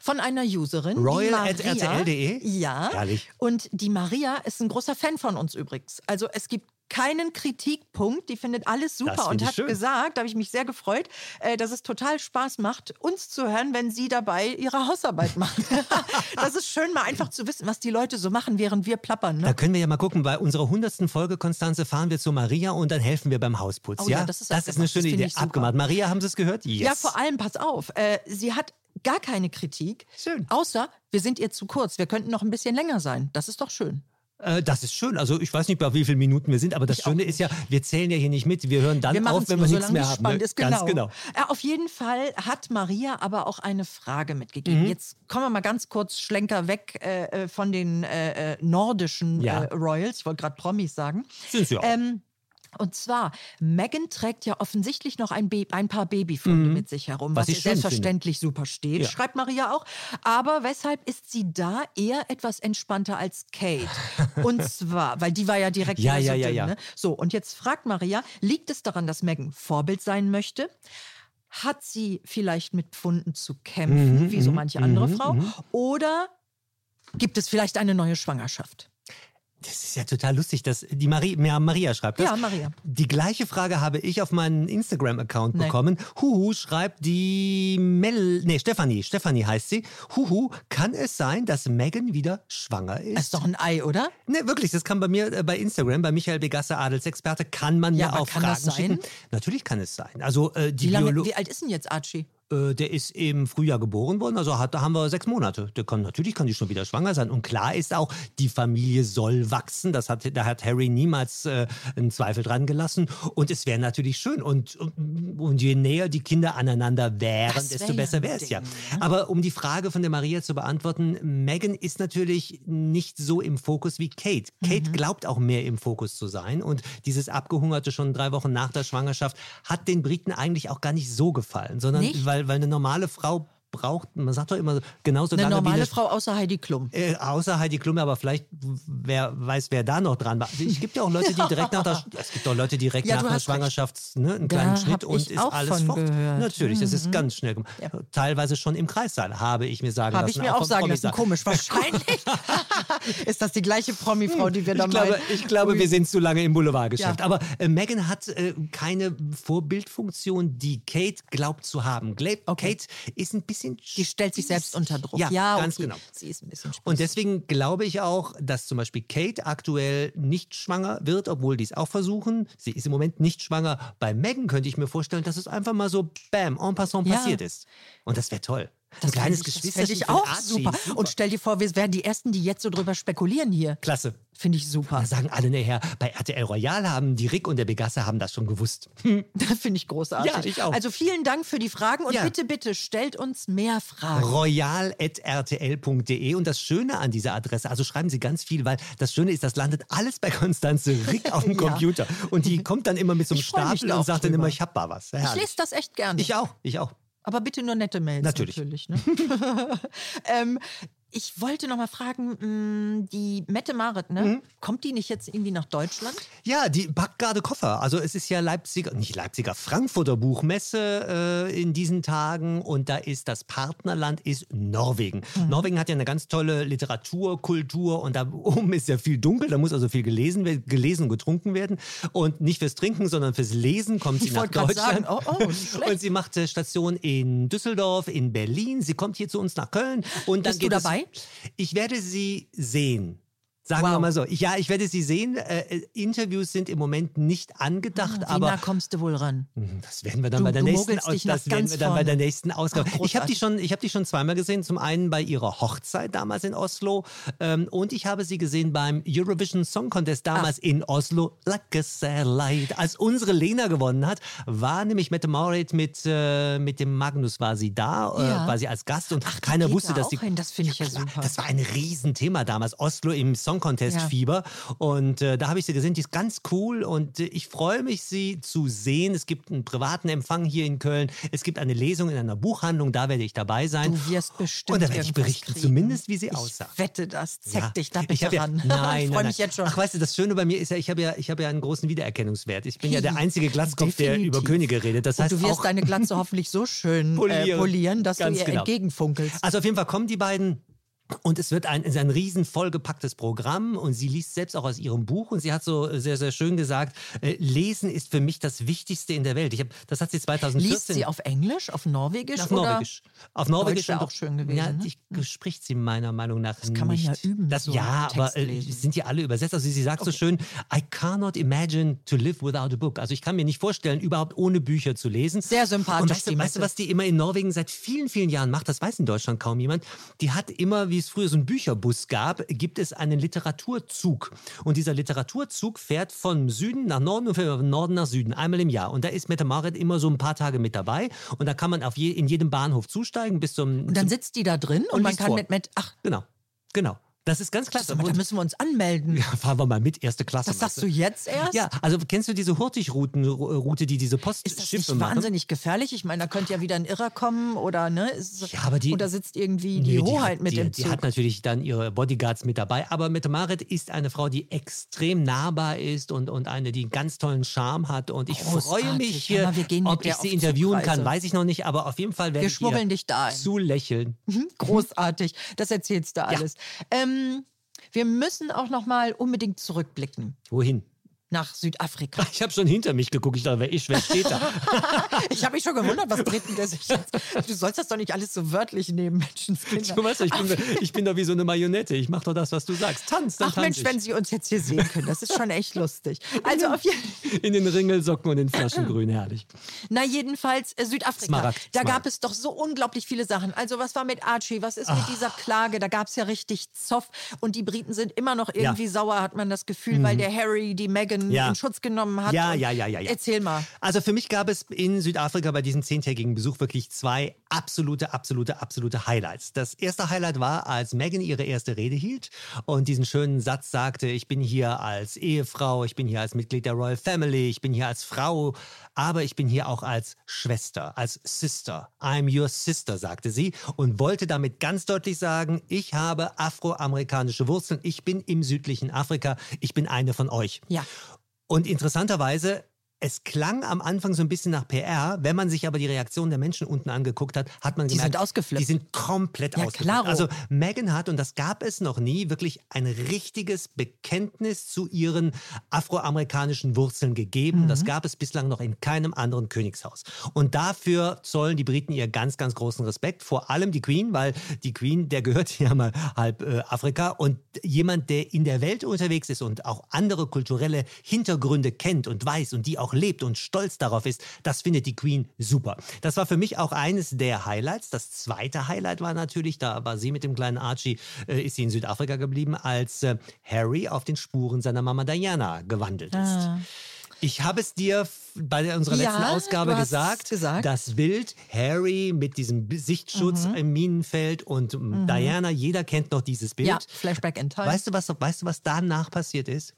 [0.00, 0.98] von einer Userin.
[0.98, 2.46] Royal@rtl.de?
[2.46, 2.90] Ja.
[2.92, 3.30] Herrlich.
[3.38, 6.02] Und die Maria ist ein großer Fan von uns übrigens.
[6.06, 9.66] Also es gibt keinen Kritikpunkt, die findet alles super und find ich hat schön.
[9.66, 11.08] gesagt, da habe ich mich sehr gefreut,
[11.40, 15.56] äh, dass es total Spaß macht, uns zu hören, wenn sie dabei ihre Hausarbeit macht.
[16.36, 19.38] das ist schön, mal einfach zu wissen, was die Leute so machen, während wir plappern.
[19.38, 19.44] Ne?
[19.44, 20.22] da können wir ja mal gucken.
[20.22, 24.00] Bei unserer hundertsten Folge, Konstanze, fahren wir zu Maria und dann helfen wir beim Hausputz.
[24.04, 25.24] Oh ja, ja, das ist eine schöne Das finde Idee.
[25.24, 25.44] ich super.
[25.44, 25.74] Abgemacht.
[25.74, 26.66] Maria, haben Sie es gehört?
[26.66, 26.80] Yes.
[26.80, 30.06] Ja, vor allem, pass auf, äh, sie hat gar keine Kritik.
[30.16, 30.46] Schön.
[30.50, 31.98] Außer, wir sind ihr zu kurz.
[31.98, 33.30] Wir könnten noch ein bisschen länger sein.
[33.32, 34.02] Das ist doch schön.
[34.42, 35.16] Äh, das ist schön.
[35.18, 37.38] Also ich weiß nicht, bei wie vielen Minuten wir sind, aber das Ich Schöne ist
[37.38, 38.68] ja, wir zählen ja hier nicht mit.
[38.70, 40.22] Wir hören dann Wir auf, wenn wir nichts mehr haben.
[40.22, 40.34] ne?
[40.36, 40.56] ist.
[40.56, 40.70] Genau.
[40.70, 41.10] Ganz genau.
[41.36, 44.38] Ja, auf jeden Fall hat Maria aber auch eine Frage Mhm.
[44.40, 44.86] mitgegeben.
[44.86, 49.40] Jetzt kommen wir mal ganz kurz Schlenker weg äh, äh, von den äh, äh, nordischen
[49.40, 49.64] Ja.
[49.64, 50.18] äh, Royals.
[50.18, 51.24] Ich wollte gerade Promis sagen.
[51.50, 51.84] Sind sie auch.
[51.84, 52.22] Ähm,
[52.78, 57.36] und zwar, Megan trägt ja offensichtlich noch ein, ein paar Babyfunde mit sich herum, Mhm.
[57.36, 57.80] Was was, ihr schön finde.
[57.82, 59.08] selbstverständlich super steht, Ja.
[59.08, 59.84] schreibt Maria auch.
[60.22, 63.88] Aber weshalb ist sie da eher etwas entspannter als Kate?
[64.42, 66.66] Und zwar, weil die war ja direkt Ja, ja, so ja, dünn, ja.
[66.66, 66.76] Ne?
[66.96, 70.70] So, und jetzt fragt Maria, liegt es daran, dass Megan Vorbild sein möchte?
[71.48, 75.36] Hat sie vielleicht mit Pfunden zu kämpfen, Mhm, wie so manche andere Frau?
[75.72, 76.28] Oder
[77.18, 78.89] gibt es vielleicht eine neue Schwangerschaft?
[79.62, 82.26] Das ist ja total lustig, dass die Marie, ja, Maria schreibt das.
[82.30, 82.70] Ja, Maria.
[82.82, 85.64] Die gleiche Frage habe ich auf meinen Instagram-Account Nee.
[85.64, 85.98] bekommen.
[86.20, 89.82] Huhu schreibt die Mel, nee, Stefanie, Stefanie heißt sie.
[90.16, 93.16] Huhu, kann es sein, dass Megan wieder schwanger ist?
[93.16, 94.08] Das ist doch ein Ei, oder?
[94.26, 97.94] Ne, wirklich, das kann bei mir äh, bei Instagram, bei Michael Begasse, Adelsexperte, kann man
[97.94, 98.74] Ja, mir auch kann Fragen das sein?
[98.92, 98.98] schicken.
[99.30, 100.22] Natürlich kann es sein.
[100.22, 102.24] Also äh, die Wie, lange, wie alt ist denn jetzt Archie?
[102.50, 105.70] Äh, der ist im Frühjahr geboren worden, also hat, da haben wir sechs Monate.
[105.76, 107.30] Der kann, natürlich kann die schon wieder schwanger sein.
[107.30, 109.92] Und klar ist auch, die Familie soll wachsen.
[109.92, 111.66] Das hat, da hat Harry niemals äh,
[111.96, 113.06] einen Zweifel dran gelassen.
[113.34, 114.42] Und es wäre natürlich schön.
[114.42, 118.48] Und, und, und je näher die Kinder aneinander wären, wär desto ja besser wäre es
[118.48, 118.60] ja.
[118.60, 118.66] Ne?
[119.00, 123.58] Aber um die Frage von der Maria zu beantworten, Megan ist natürlich nicht so im
[123.58, 124.50] Fokus wie Kate.
[124.64, 124.92] Kate Mhm.
[124.92, 126.62] glaubt auch mehr im Fokus zu sein.
[126.62, 130.92] Und dieses Abgehungerte schon drei Wochen nach der Schwangerschaft hat den Briten eigentlich auch gar
[130.92, 132.24] nicht so gefallen, sondern Nicht?
[132.24, 135.80] weil, weil eine normale Frau braucht, man sagt doch immer genauso Eine lange normale wie
[135.80, 136.88] eine, Frau außer Heidi Klum.
[136.92, 138.46] äh, außer Heidi Klum, aber vielleicht
[138.86, 140.48] wer weiß, wer da noch dran war.
[140.58, 143.06] Es gibt ja auch Leute, die direkt nach der, es gibt auch Leute, die direkt
[143.06, 143.40] Ja, nach der.
[143.40, 145.96] Schwangerschaft ne, einen kleinen hab Schnitt und ist auch alles fort.
[146.06, 146.36] gehört.
[146.36, 146.40] Mhm.
[146.40, 147.70] Natürlich, das ist ganz schnell gemacht.
[148.12, 150.40] Teilweise schon im Kreissaal, habe ich mir sagen Habe lassen.
[150.40, 151.10] ich mir auch vom sagen lassen.
[151.12, 152.02] Komisch, wahrscheinlich
[153.26, 156.18] ist das die gleiche Promi-Frau, die wir da Ich glaube, ich glaube wir sind zu
[156.18, 157.20] lange im Boulevardgeschäft.
[157.20, 157.24] Ja.
[157.24, 162.16] Aber äh, Meghan hat äh, keine Vorbildfunktion, die Kate glaubt zu haben.
[162.16, 162.74] Glaub, Okay.
[162.74, 163.59] Kate ist ein bisschen.
[163.62, 165.18] Die stellt sich selbst unter Druck.
[165.18, 165.84] Ja, ganz okay.
[165.84, 165.96] genau.
[166.12, 166.86] Sie ist ein bisschen spießig.
[166.86, 171.64] Und deswegen glaube ich auch, dass zum Beispiel Kate aktuell nicht schwanger wird, obwohl die
[171.64, 172.48] es auch versuchen.
[172.56, 173.94] Sie ist im Moment nicht schwanger.
[173.98, 177.16] Bei Meghan könnte ich mir vorstellen, dass es einfach mal so bam, en passant Ja.
[177.16, 177.66] passiert ist.
[178.04, 178.70] Und das wäre toll.
[179.00, 180.42] Das ein kleines ich, Geschwisterchen fänd ich auch Archie.
[180.42, 180.72] super.
[180.96, 183.76] Und stell dir vor, wir wären die Ersten, die jetzt so drüber spekulieren hier.
[183.76, 184.14] Klasse.
[184.32, 185.00] Finde ich super.
[185.00, 188.32] Da sagen alle nachher, bei RTL Royal haben die Rick und der Begasse haben das
[188.32, 188.88] schon gewusst.
[189.34, 190.32] Das finde ich großartig.
[190.32, 190.72] Ja, ich auch.
[190.72, 192.24] Also vielen Dank für die Fragen und Ja.
[192.24, 194.24] bitte, bitte stellt uns mehr Fragen.
[194.24, 199.32] royal.rtl.de und das Schöne an dieser Adresse, also schreiben Sie ganz viel, weil das Schöne
[199.32, 201.58] ist, das landet alles bei Konstanze Rick auf dem Ja.
[201.58, 204.32] Computer und die kommt dann immer mit so einem Ich Stapel da und sagt dann
[204.32, 204.44] drüber.
[204.44, 205.06] immer, ich hab mal was.
[205.12, 205.42] Ich Herrlich.
[205.42, 206.20] lese das echt gerne.
[206.20, 206.92] Ich auch, ich auch.
[207.22, 208.24] Aber bitte nur nette Mails.
[208.24, 208.56] Natürlich.
[208.56, 208.88] Natürlich.
[208.88, 208.96] ne?
[210.24, 210.58] ähm,
[211.12, 214.22] ich wollte noch mal fragen, mh, die Mette Marit, ne?
[214.22, 214.42] Mhm.
[214.60, 216.14] kommt die nicht jetzt irgendwie nach Deutschland?
[216.44, 217.80] Ja, die packt gerade Koffer.
[217.82, 222.96] Also es ist ja Leipziger, nicht Leipziger, Frankfurter Buchmesse äh, in diesen Tagen und da
[222.96, 225.22] ist das Partnerland ist Norwegen.
[225.36, 225.48] Mhm.
[225.48, 229.48] Norwegen hat ja eine ganz tolle Literatur, Kultur und da oben ist ja viel dunkel,
[229.48, 231.78] da muss also viel gelesen, werden- gelesen und getrunken werden.
[232.12, 234.76] Und nicht fürs Trinken, sondern fürs Lesen kommt sie Ich nach Deutschland.
[234.76, 238.82] sagen, oh, oh, und sie macht äh, Station in Düsseldorf, in Berlin.
[238.82, 240.72] Sie kommt hier zu uns nach Köln und dann Bist du geht
[241.56, 243.20] ich werde sie sehen.
[243.70, 244.00] Sagen wir Wow.
[244.00, 244.24] mal so.
[244.26, 245.36] Ja, ich werde sie sehen.
[245.36, 249.46] Äh, äh, Interviews sind im Moment nicht angedacht, Wie aber nah kommst du wohl ran?
[249.82, 252.16] das werden wir dann Du- bei der nächsten nach das werden wir dann bei der
[252.16, 252.90] nächsten Ausgabe.
[252.92, 254.64] Ach, ich habe die schon, ich habe die schon zweimal gesehen.
[254.64, 257.04] Zum einen bei ihrer Hochzeit damals in Oslo
[257.38, 261.38] ähm, und ich habe sie gesehen beim Eurovision Song Contest damals in Oslo.
[261.46, 262.76] Like a satellite.
[262.76, 267.56] Als unsere Lena gewonnen hat, war nämlich Mette Marit mit äh, mit dem Magnus war
[267.56, 268.44] sie da, Ja.
[268.44, 270.18] äh, war sie als Gast und die keiner wusste, da dass sie.
[270.34, 271.02] Das finde ich ja klar.
[271.02, 271.20] super.
[271.20, 272.78] Das war ein Riesenthema damals.
[272.80, 274.08] Oslo im Song Contest Ja.
[274.08, 274.42] Fieber
[274.78, 275.94] und äh, da habe ich sie gesehen.
[275.94, 279.14] Die ist ganz cool und äh, ich freue mich, sie zu sehen.
[279.14, 281.10] Es gibt einen privaten Empfang hier in Köln.
[281.32, 282.92] Es gibt eine Lesung in einer Buchhandlung.
[282.92, 283.92] Da werde ich dabei sein.
[283.92, 285.60] Du wirst bestimmt Und da werde ich berichten, kriegen.
[285.66, 286.68] zumindest wie sie ich aussah.
[286.76, 287.40] wette das.
[287.40, 287.70] Zeck Ja.
[287.70, 288.62] dich da ich bitte hab ja, ran.
[288.66, 289.66] Nein, ich freue mich jetzt schon.
[289.66, 291.48] Ach, weißt du, das Schöne bei mir ist ja, ich habe ja, ich habe ja
[291.48, 292.66] einen großen Wiedererkennungswert.
[292.66, 295.06] Ich bin ja der einzige Glatzkopf, der über Könige redet.
[295.06, 297.48] Das heißt Und du wirst deine Glatze hoffentlich so schön polieren, Polieren.
[297.48, 298.60] äh, polieren dass Ganz du ihr genau.
[298.60, 299.36] entgegenfunkelst.
[299.42, 300.62] Also auf jeden Fall kommen die beiden.
[301.22, 305.06] Und es wird ein, ein riesen vollgepacktes Programm und sie liest selbst auch aus ihrem
[305.06, 308.66] Buch und sie hat so sehr, sehr schön gesagt, äh, Lesen ist für mich das
[308.66, 309.52] Wichtigste in der Welt.
[309.54, 310.70] Ich hab, das hat sie 2014...
[310.70, 312.40] Liest sie auf Englisch, auf Norwegisch?
[312.40, 312.50] auf?
[312.50, 313.02] Norwegisch.
[313.34, 314.84] Auf Norwegisch wär und- auch schön gewesen, Ja, ne?
[314.84, 317.06] ich, spricht sie meiner Meinung nach das kann man nicht.
[317.06, 319.54] ja üben, Das, so ja, aber äh, sind die alle übersetzt?
[319.54, 320.38] Also sie sagt so schön,
[320.74, 322.98] I cannot imagine to live without a book.
[322.98, 325.40] Also ich kann mir nicht vorstellen, überhaupt ohne Bücher zu lesen.
[325.42, 328.30] Sehr sympathisch, Und weißt du, weißt du, was die immer in Norwegen seit vielen, vielen
[328.30, 328.68] Jahren macht?
[328.68, 329.84] Das weiß in Deutschland kaum jemand.
[330.20, 334.32] Die hat immer, wie es früher so einen Bücherbus gab, gibt es einen Literaturzug.
[334.64, 338.68] Und dieser Literaturzug fährt von Süden nach Norden und von Norden nach Süden, einmal im
[338.68, 338.92] Jahr.
[338.92, 341.08] Und da ist Mette Marit immer so ein paar Tage mit dabei.
[341.38, 343.86] Und da kann man auf je, in jedem Bahnhof zusteigen bis zum...
[343.86, 345.36] Und dann sitzt die da drin und, Und man kann vor.
[345.36, 346.24] mit, mit ach, genau,
[346.72, 346.98] genau.
[347.30, 347.94] Das ist ganz klasse.
[347.96, 349.16] da müssen wir uns anmelden.
[349.16, 350.50] ja, fahren wir mal mit, erste Klasse.
[350.50, 351.54] Das sagst du jetzt erst?
[351.54, 355.16] Ja, also kennst du diese Hurtigruten, Route, die diese Ist das Postschiffe nicht machen?
[355.16, 355.92] wahnsinnig gefährlich?
[355.92, 358.10] Ich meine, da könnte ja wieder ein Irrer kommen oder ne?
[358.10, 360.90] Ist, Ja, aber die- oder sitzt irgendwie Nö, die Hoheit hat, mit die, Die Zug.
[360.90, 362.90] hat natürlich dann ihre Bodyguards mit dabei.
[362.90, 366.90] Aber Mette Marit ist eine Frau, die extrem nahbar ist und, und eine, die einen
[366.90, 368.10] ganz tollen Charme hat.
[368.10, 368.98] Und ich freue Großartig.
[368.98, 371.04] mich, Hör mal, ob ich sie interviewen kann, Zugreise.
[371.04, 371.64] weiß ich noch nicht.
[371.64, 373.34] Aber auf jeden Fall werde Wir ich ihr dich da ein.
[373.36, 374.16] zu lächeln.
[374.26, 375.34] Mhm, Großartig.
[375.56, 376.54] Das erzählst du alles.
[376.90, 377.19] Ähm,
[377.92, 380.82] wir müssen auch noch mal unbedingt zurückblicken Wohin?
[381.30, 382.26] Nach Südafrika.
[382.32, 383.36] Ich habe schon hinter mich geguckt.
[383.36, 384.40] Ich dachte, wer ich, wer steht da?
[385.30, 387.12] Ich habe mich schon gewundert, was dreht denn der sich jetzt?
[387.46, 389.94] Du sollst das doch nicht alles so wörtlich nehmen, Menschenskinder.
[389.94, 391.94] Du weißt, ich bin, ich bin doch wie so eine Marionette.
[391.94, 393.06] Ich mache doch das, was du sagst.
[393.08, 393.84] Tanz, dann Ach tanz Mensch, ich.
[393.84, 396.18] wenn Sie uns jetzt hier sehen können, das ist schon echt lustig.
[396.42, 399.46] Also auf jeden In den Ringelsocken und in Flaschengrün, herrlich.
[399.88, 401.26] Na, jedenfalls äh, Südafrika.
[401.26, 401.88] Smaragd, da Smaragd.
[402.04, 403.54] gab es doch so unglaublich viele Sachen.
[403.54, 404.62] Also, was war mit Archie?
[404.62, 405.78] Was ist mit dieser Klage?
[405.78, 407.08] Da gab es ja richtig Zoff.
[407.40, 410.74] Und die Briten sind immer noch irgendwie sauer, hat man das Gefühl, weil der Harry
[410.74, 411.30] die Meghan Mhm.
[411.30, 411.48] Ja.
[411.48, 412.32] in Schutz genommen hat.
[412.32, 413.10] Ja, ja, ja, ja, ja.
[413.10, 413.64] Erzähl mal.
[413.80, 418.62] Also für mich gab es in Südafrika bei diesem zehntägigen Besuch wirklich zwei absolute, absolute,
[418.62, 419.52] absolute Highlights.
[419.52, 422.30] Das erste Highlight war, als Meghan ihre erste Rede hielt
[422.64, 426.64] und diesen schönen Satz sagte, ich bin hier als Ehefrau, ich bin hier als Mitglied
[426.64, 428.54] der Royal Family, ich bin hier als Frau,
[428.94, 431.90] aber ich bin hier auch als Schwester, als Sister.
[432.00, 437.80] I'm your sister, sagte sie und wollte damit ganz deutlich sagen, ich habe afroamerikanische Wurzeln,
[437.82, 440.60] ich bin im südlichen Afrika, ich bin eine von euch.
[440.68, 440.86] Ja.
[441.46, 442.64] Und interessanterweise
[443.00, 445.18] es klang am Anfang so ein bisschen nach PR.
[445.22, 448.12] Wenn man sich aber die Reaktion der Menschen unten angeguckt hat, hat man Die gemerkt,
[448.14, 448.60] sind ausgeflippt.
[448.60, 449.84] Die sind komplett Ja, ausgeflippt.
[449.90, 450.06] klaro.
[450.06, 455.32] Also Meghan hat, und das gab es noch nie, wirklich ein richtiges Bekenntnis zu ihren
[455.70, 457.62] afroamerikanischen Wurzeln gegeben.
[457.64, 457.68] Mhm.
[457.68, 460.02] Das gab es bislang noch in keinem anderen Königshaus.
[460.34, 463.22] Und dafür zollen die Briten ihr ganz, ganz großen Respekt.
[463.22, 467.08] Vor allem die Queen, weil die Queen, der gehört ja mal halb äh, Afrika.
[467.08, 472.26] Und jemand, der in der Welt unterwegs ist und auch andere kulturelle Hintergründe kennt und
[472.26, 475.76] weiß und die auch lebt und stolz darauf ist, das findet die Queen super.
[476.00, 477.90] Das war für mich auch eines der Highlights.
[477.90, 481.62] Das zweite Highlight war natürlich, da war sie mit dem kleinen Archie, äh, ist sie
[481.64, 486.18] in Südafrika geblieben, als äh, Harry auf den Spuren seiner Mama Diana gewandelt ist.
[486.20, 486.58] Ah.
[487.22, 490.64] Ich habe es dir bei unserer Ja, letzten Ausgabe du hast gesagt, gesagt.
[490.64, 493.54] das Bild Harry mit diesem Sichtschutz Mhm.
[493.56, 496.68] im Minenfeld und ähm, Diana, jeder kennt noch dieses Bild.
[496.70, 497.66] Ja, Flashback in Time.
[497.66, 499.74] Weißt du, was, weißt du, was danach passiert ist?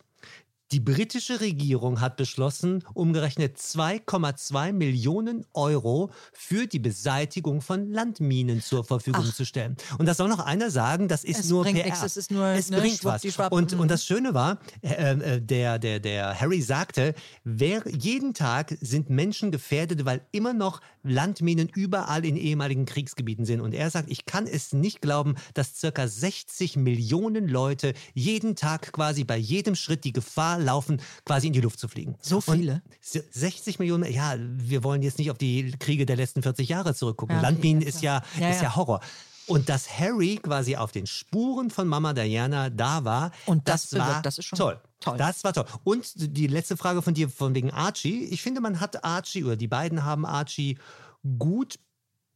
[0.72, 8.82] Die britische Regierung hat beschlossen, umgerechnet 2,2 Millionen Euro für die Beseitigung von Landminen zur
[8.82, 9.76] Verfügung zu stellen.
[9.98, 11.84] Und da soll noch einer sagen, das ist Es nur bringt PR.
[11.88, 13.20] nichts, es ist nur, es ne, bringt was.
[13.20, 13.52] schwuppdischwapp.
[13.52, 13.80] Und, Mhm.
[13.80, 14.88] und das Schöne war, äh,
[15.36, 20.80] äh, der, der, der Harry sagte, wer, jeden Tag sind Menschen gefährdet, weil immer noch
[21.02, 23.60] Landminen überall in ehemaligen Kriegsgebieten sind.
[23.60, 28.92] Und er sagt, ich kann es nicht glauben, dass circa 60 Millionen Leute jeden Tag
[28.92, 32.16] quasi bei jedem Schritt die Gefahr laufen, quasi in die Luft zu fliegen.
[32.20, 32.82] So viele?
[33.14, 36.94] Und 60 Millionen, ja, wir wollen jetzt nicht auf die Kriege der letzten 40 Jahre
[36.94, 37.36] zurückgucken.
[37.36, 38.22] Ja, Landminen ist ja.
[38.38, 38.76] Ja, ist ja.
[38.76, 39.00] Horror.
[39.46, 44.06] Und dass Harry quasi auf den Spuren von Mama Diana da war, Und das war
[44.06, 44.80] bewirkt, das ist schon toll.
[45.00, 45.18] toll.
[45.18, 45.66] Das war toll.
[45.84, 48.24] Und die letzte Frage von dir von wegen Archie.
[48.26, 50.78] Ich finde, man hat Archie oder die beiden haben Archie
[51.38, 51.78] gut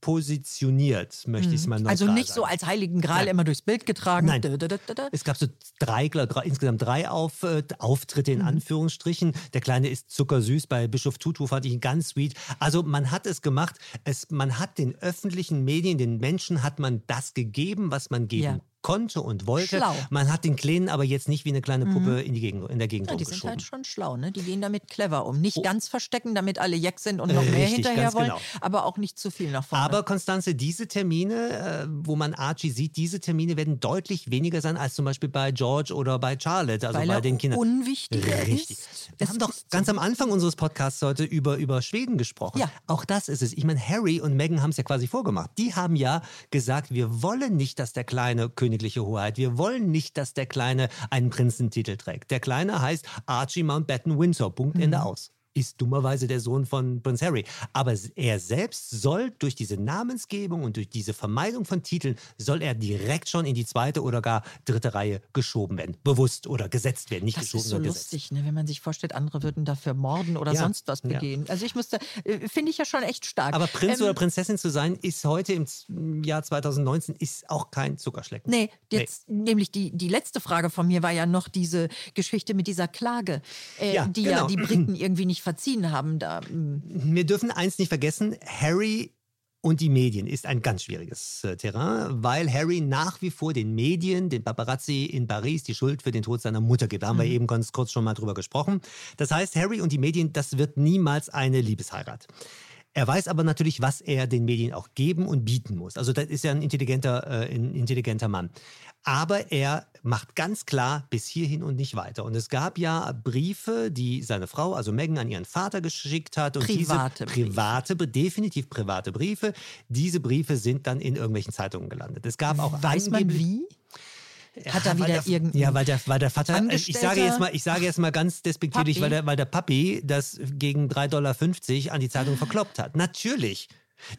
[0.07, 2.53] positioniert, möchte ich es mal neutral Also nicht so sagen.
[2.53, 3.29] als heiligen Gral Nein.
[3.29, 4.27] immer durchs Bild getragen.
[4.27, 4.40] Nein.
[4.42, 5.09] Da, da, da, da, da.
[5.12, 5.47] Es gab so
[5.79, 8.40] drei, drei insgesamt drei Auf, äh, Auftritte Mhm.
[8.40, 9.33] in Anführungsstrichen.
[9.55, 10.66] Der Kleine ist zuckersüß.
[10.66, 12.35] Bei Bischof Tutu fand ich ihn ganz sweet.
[12.59, 13.77] Also man hat es gemacht.
[14.05, 18.42] Es, man hat den öffentlichen Medien, den Menschen hat man das gegeben, was man geben
[18.45, 18.61] Ja.
[18.87, 19.79] Konnte und wollte.
[19.79, 19.96] Schlau.
[20.11, 22.79] Man hat den Kleinen aber jetzt nicht wie eine kleine Puppe in, die Gegend, in
[22.79, 24.31] der Gegend Ja, die sind halt schon schlau, ne?
[24.31, 25.40] Die gehen damit clever um.
[25.40, 27.62] Nicht ganz verstecken, damit alle Jack sind und noch mehr Oh.
[27.62, 28.40] Richtig, hinterher wollen, genau.
[28.61, 29.85] aber auch nicht zu viel nach vorne.
[29.85, 34.77] Aber Konstanze, diese Termine, äh, wo man Archie sieht, diese Termine werden deutlich weniger sein
[34.77, 37.59] als zum Beispiel bei George oder bei Charlotte, also Weil bei den Kindern.
[37.59, 38.70] unwichtiger Richtig.
[38.79, 39.11] ist.
[39.18, 42.59] Wir Es haben doch ganz am Anfang unseres Podcasts heute über, über Schweden gesprochen.
[42.61, 42.70] Ja.
[42.87, 43.53] Auch das ist es.
[43.53, 45.51] Ich meine, Harry und Meghan haben es ja quasi vorgemacht.
[45.59, 46.22] Die haben ja
[46.53, 50.89] gesagt, wir wollen nicht, dass der Kleine königliche Hoheit, wir wollen nicht, dass der Kleine
[51.11, 52.31] einen Prinzentitel trägt.
[52.31, 54.55] Der Kleine heißt Archie Mountbatten Windsor.
[54.55, 55.33] Punkt, Ende aus.
[55.57, 57.45] Ist dummerweise der Sohn von Prinz Harry.
[57.73, 62.75] Aber er selbst soll durch diese Namensgebung und durch diese Vermeidung von Titeln, soll er
[62.75, 65.97] direkt schon in die zweite oder gar dritte Reihe geschoben werden.
[66.05, 67.25] Bewusst oder gesetzt werden.
[67.25, 68.12] Nicht Das geschoben, ist so sondern gesetzt.
[68.12, 68.45] lustig, ne?
[68.45, 71.09] wenn man sich vorstellt, andere würden dafür morden oder Ja, sonst was ja.
[71.09, 71.47] begehen.
[71.49, 73.55] Also ich musste, äh, finde ich ja schon echt stark.
[73.55, 77.97] Aber Prinz Ähm, oder Prinzessin zu sein, ist heute im Jahr 2019 ist auch kein
[77.97, 78.51] Zuckerschlecken.
[78.51, 82.66] Nee, jetzt nämlich die, die letzte Frage von mir war ja noch diese Geschichte mit
[82.66, 83.40] dieser Klage,
[83.81, 84.37] äh, Ja, die genau.
[84.42, 86.19] ja die Briten irgendwie nicht verziehen haben.
[86.19, 89.13] Da, mm, Wir dürfen eins nicht vergessen, Harry
[89.61, 93.75] und die Medien ist ein ganz schwieriges äh, Terrain, weil Harry nach wie vor den
[93.75, 97.03] Medien, den Paparazzi in Paris die Schuld für den Tod seiner Mutter gibt.
[97.03, 98.81] Da haben wir eben ganz kurz schon mal drüber gesprochen.
[99.17, 102.27] Das heißt, Harry und die Medien, das wird niemals eine Liebesheirat.
[102.93, 105.97] Er weiß aber natürlich, was er den Medien auch geben und bieten muss.
[105.97, 108.51] Also das ist ja ein intelligenter, äh, ein intelligenter Mann.
[109.03, 112.25] Aber er macht ganz klar bis hierhin und nicht weiter.
[112.25, 116.57] Und es gab ja Briefe, die seine Frau, also Meghan, an ihren Vater geschickt hat.
[116.57, 117.51] Und Private diese Briefe.
[117.51, 119.53] private, definitiv private Briefe.
[119.88, 122.25] Diese Briefe sind dann in irgendwelchen Zeitungen gelandet.
[122.25, 123.66] Es gab auch weiß man wie?
[124.69, 127.38] Hat da weil wieder der, irgendein Ja, weil der, weil der Vater, ich sage jetzt
[127.38, 131.09] mal, ich sage jetzt mal ganz despektierlich, weil der, weil der Papi das gegen 3,50
[131.09, 131.37] Dollar
[131.95, 132.97] an die Zeitung verkloppt hat.
[132.97, 133.69] Natürlich.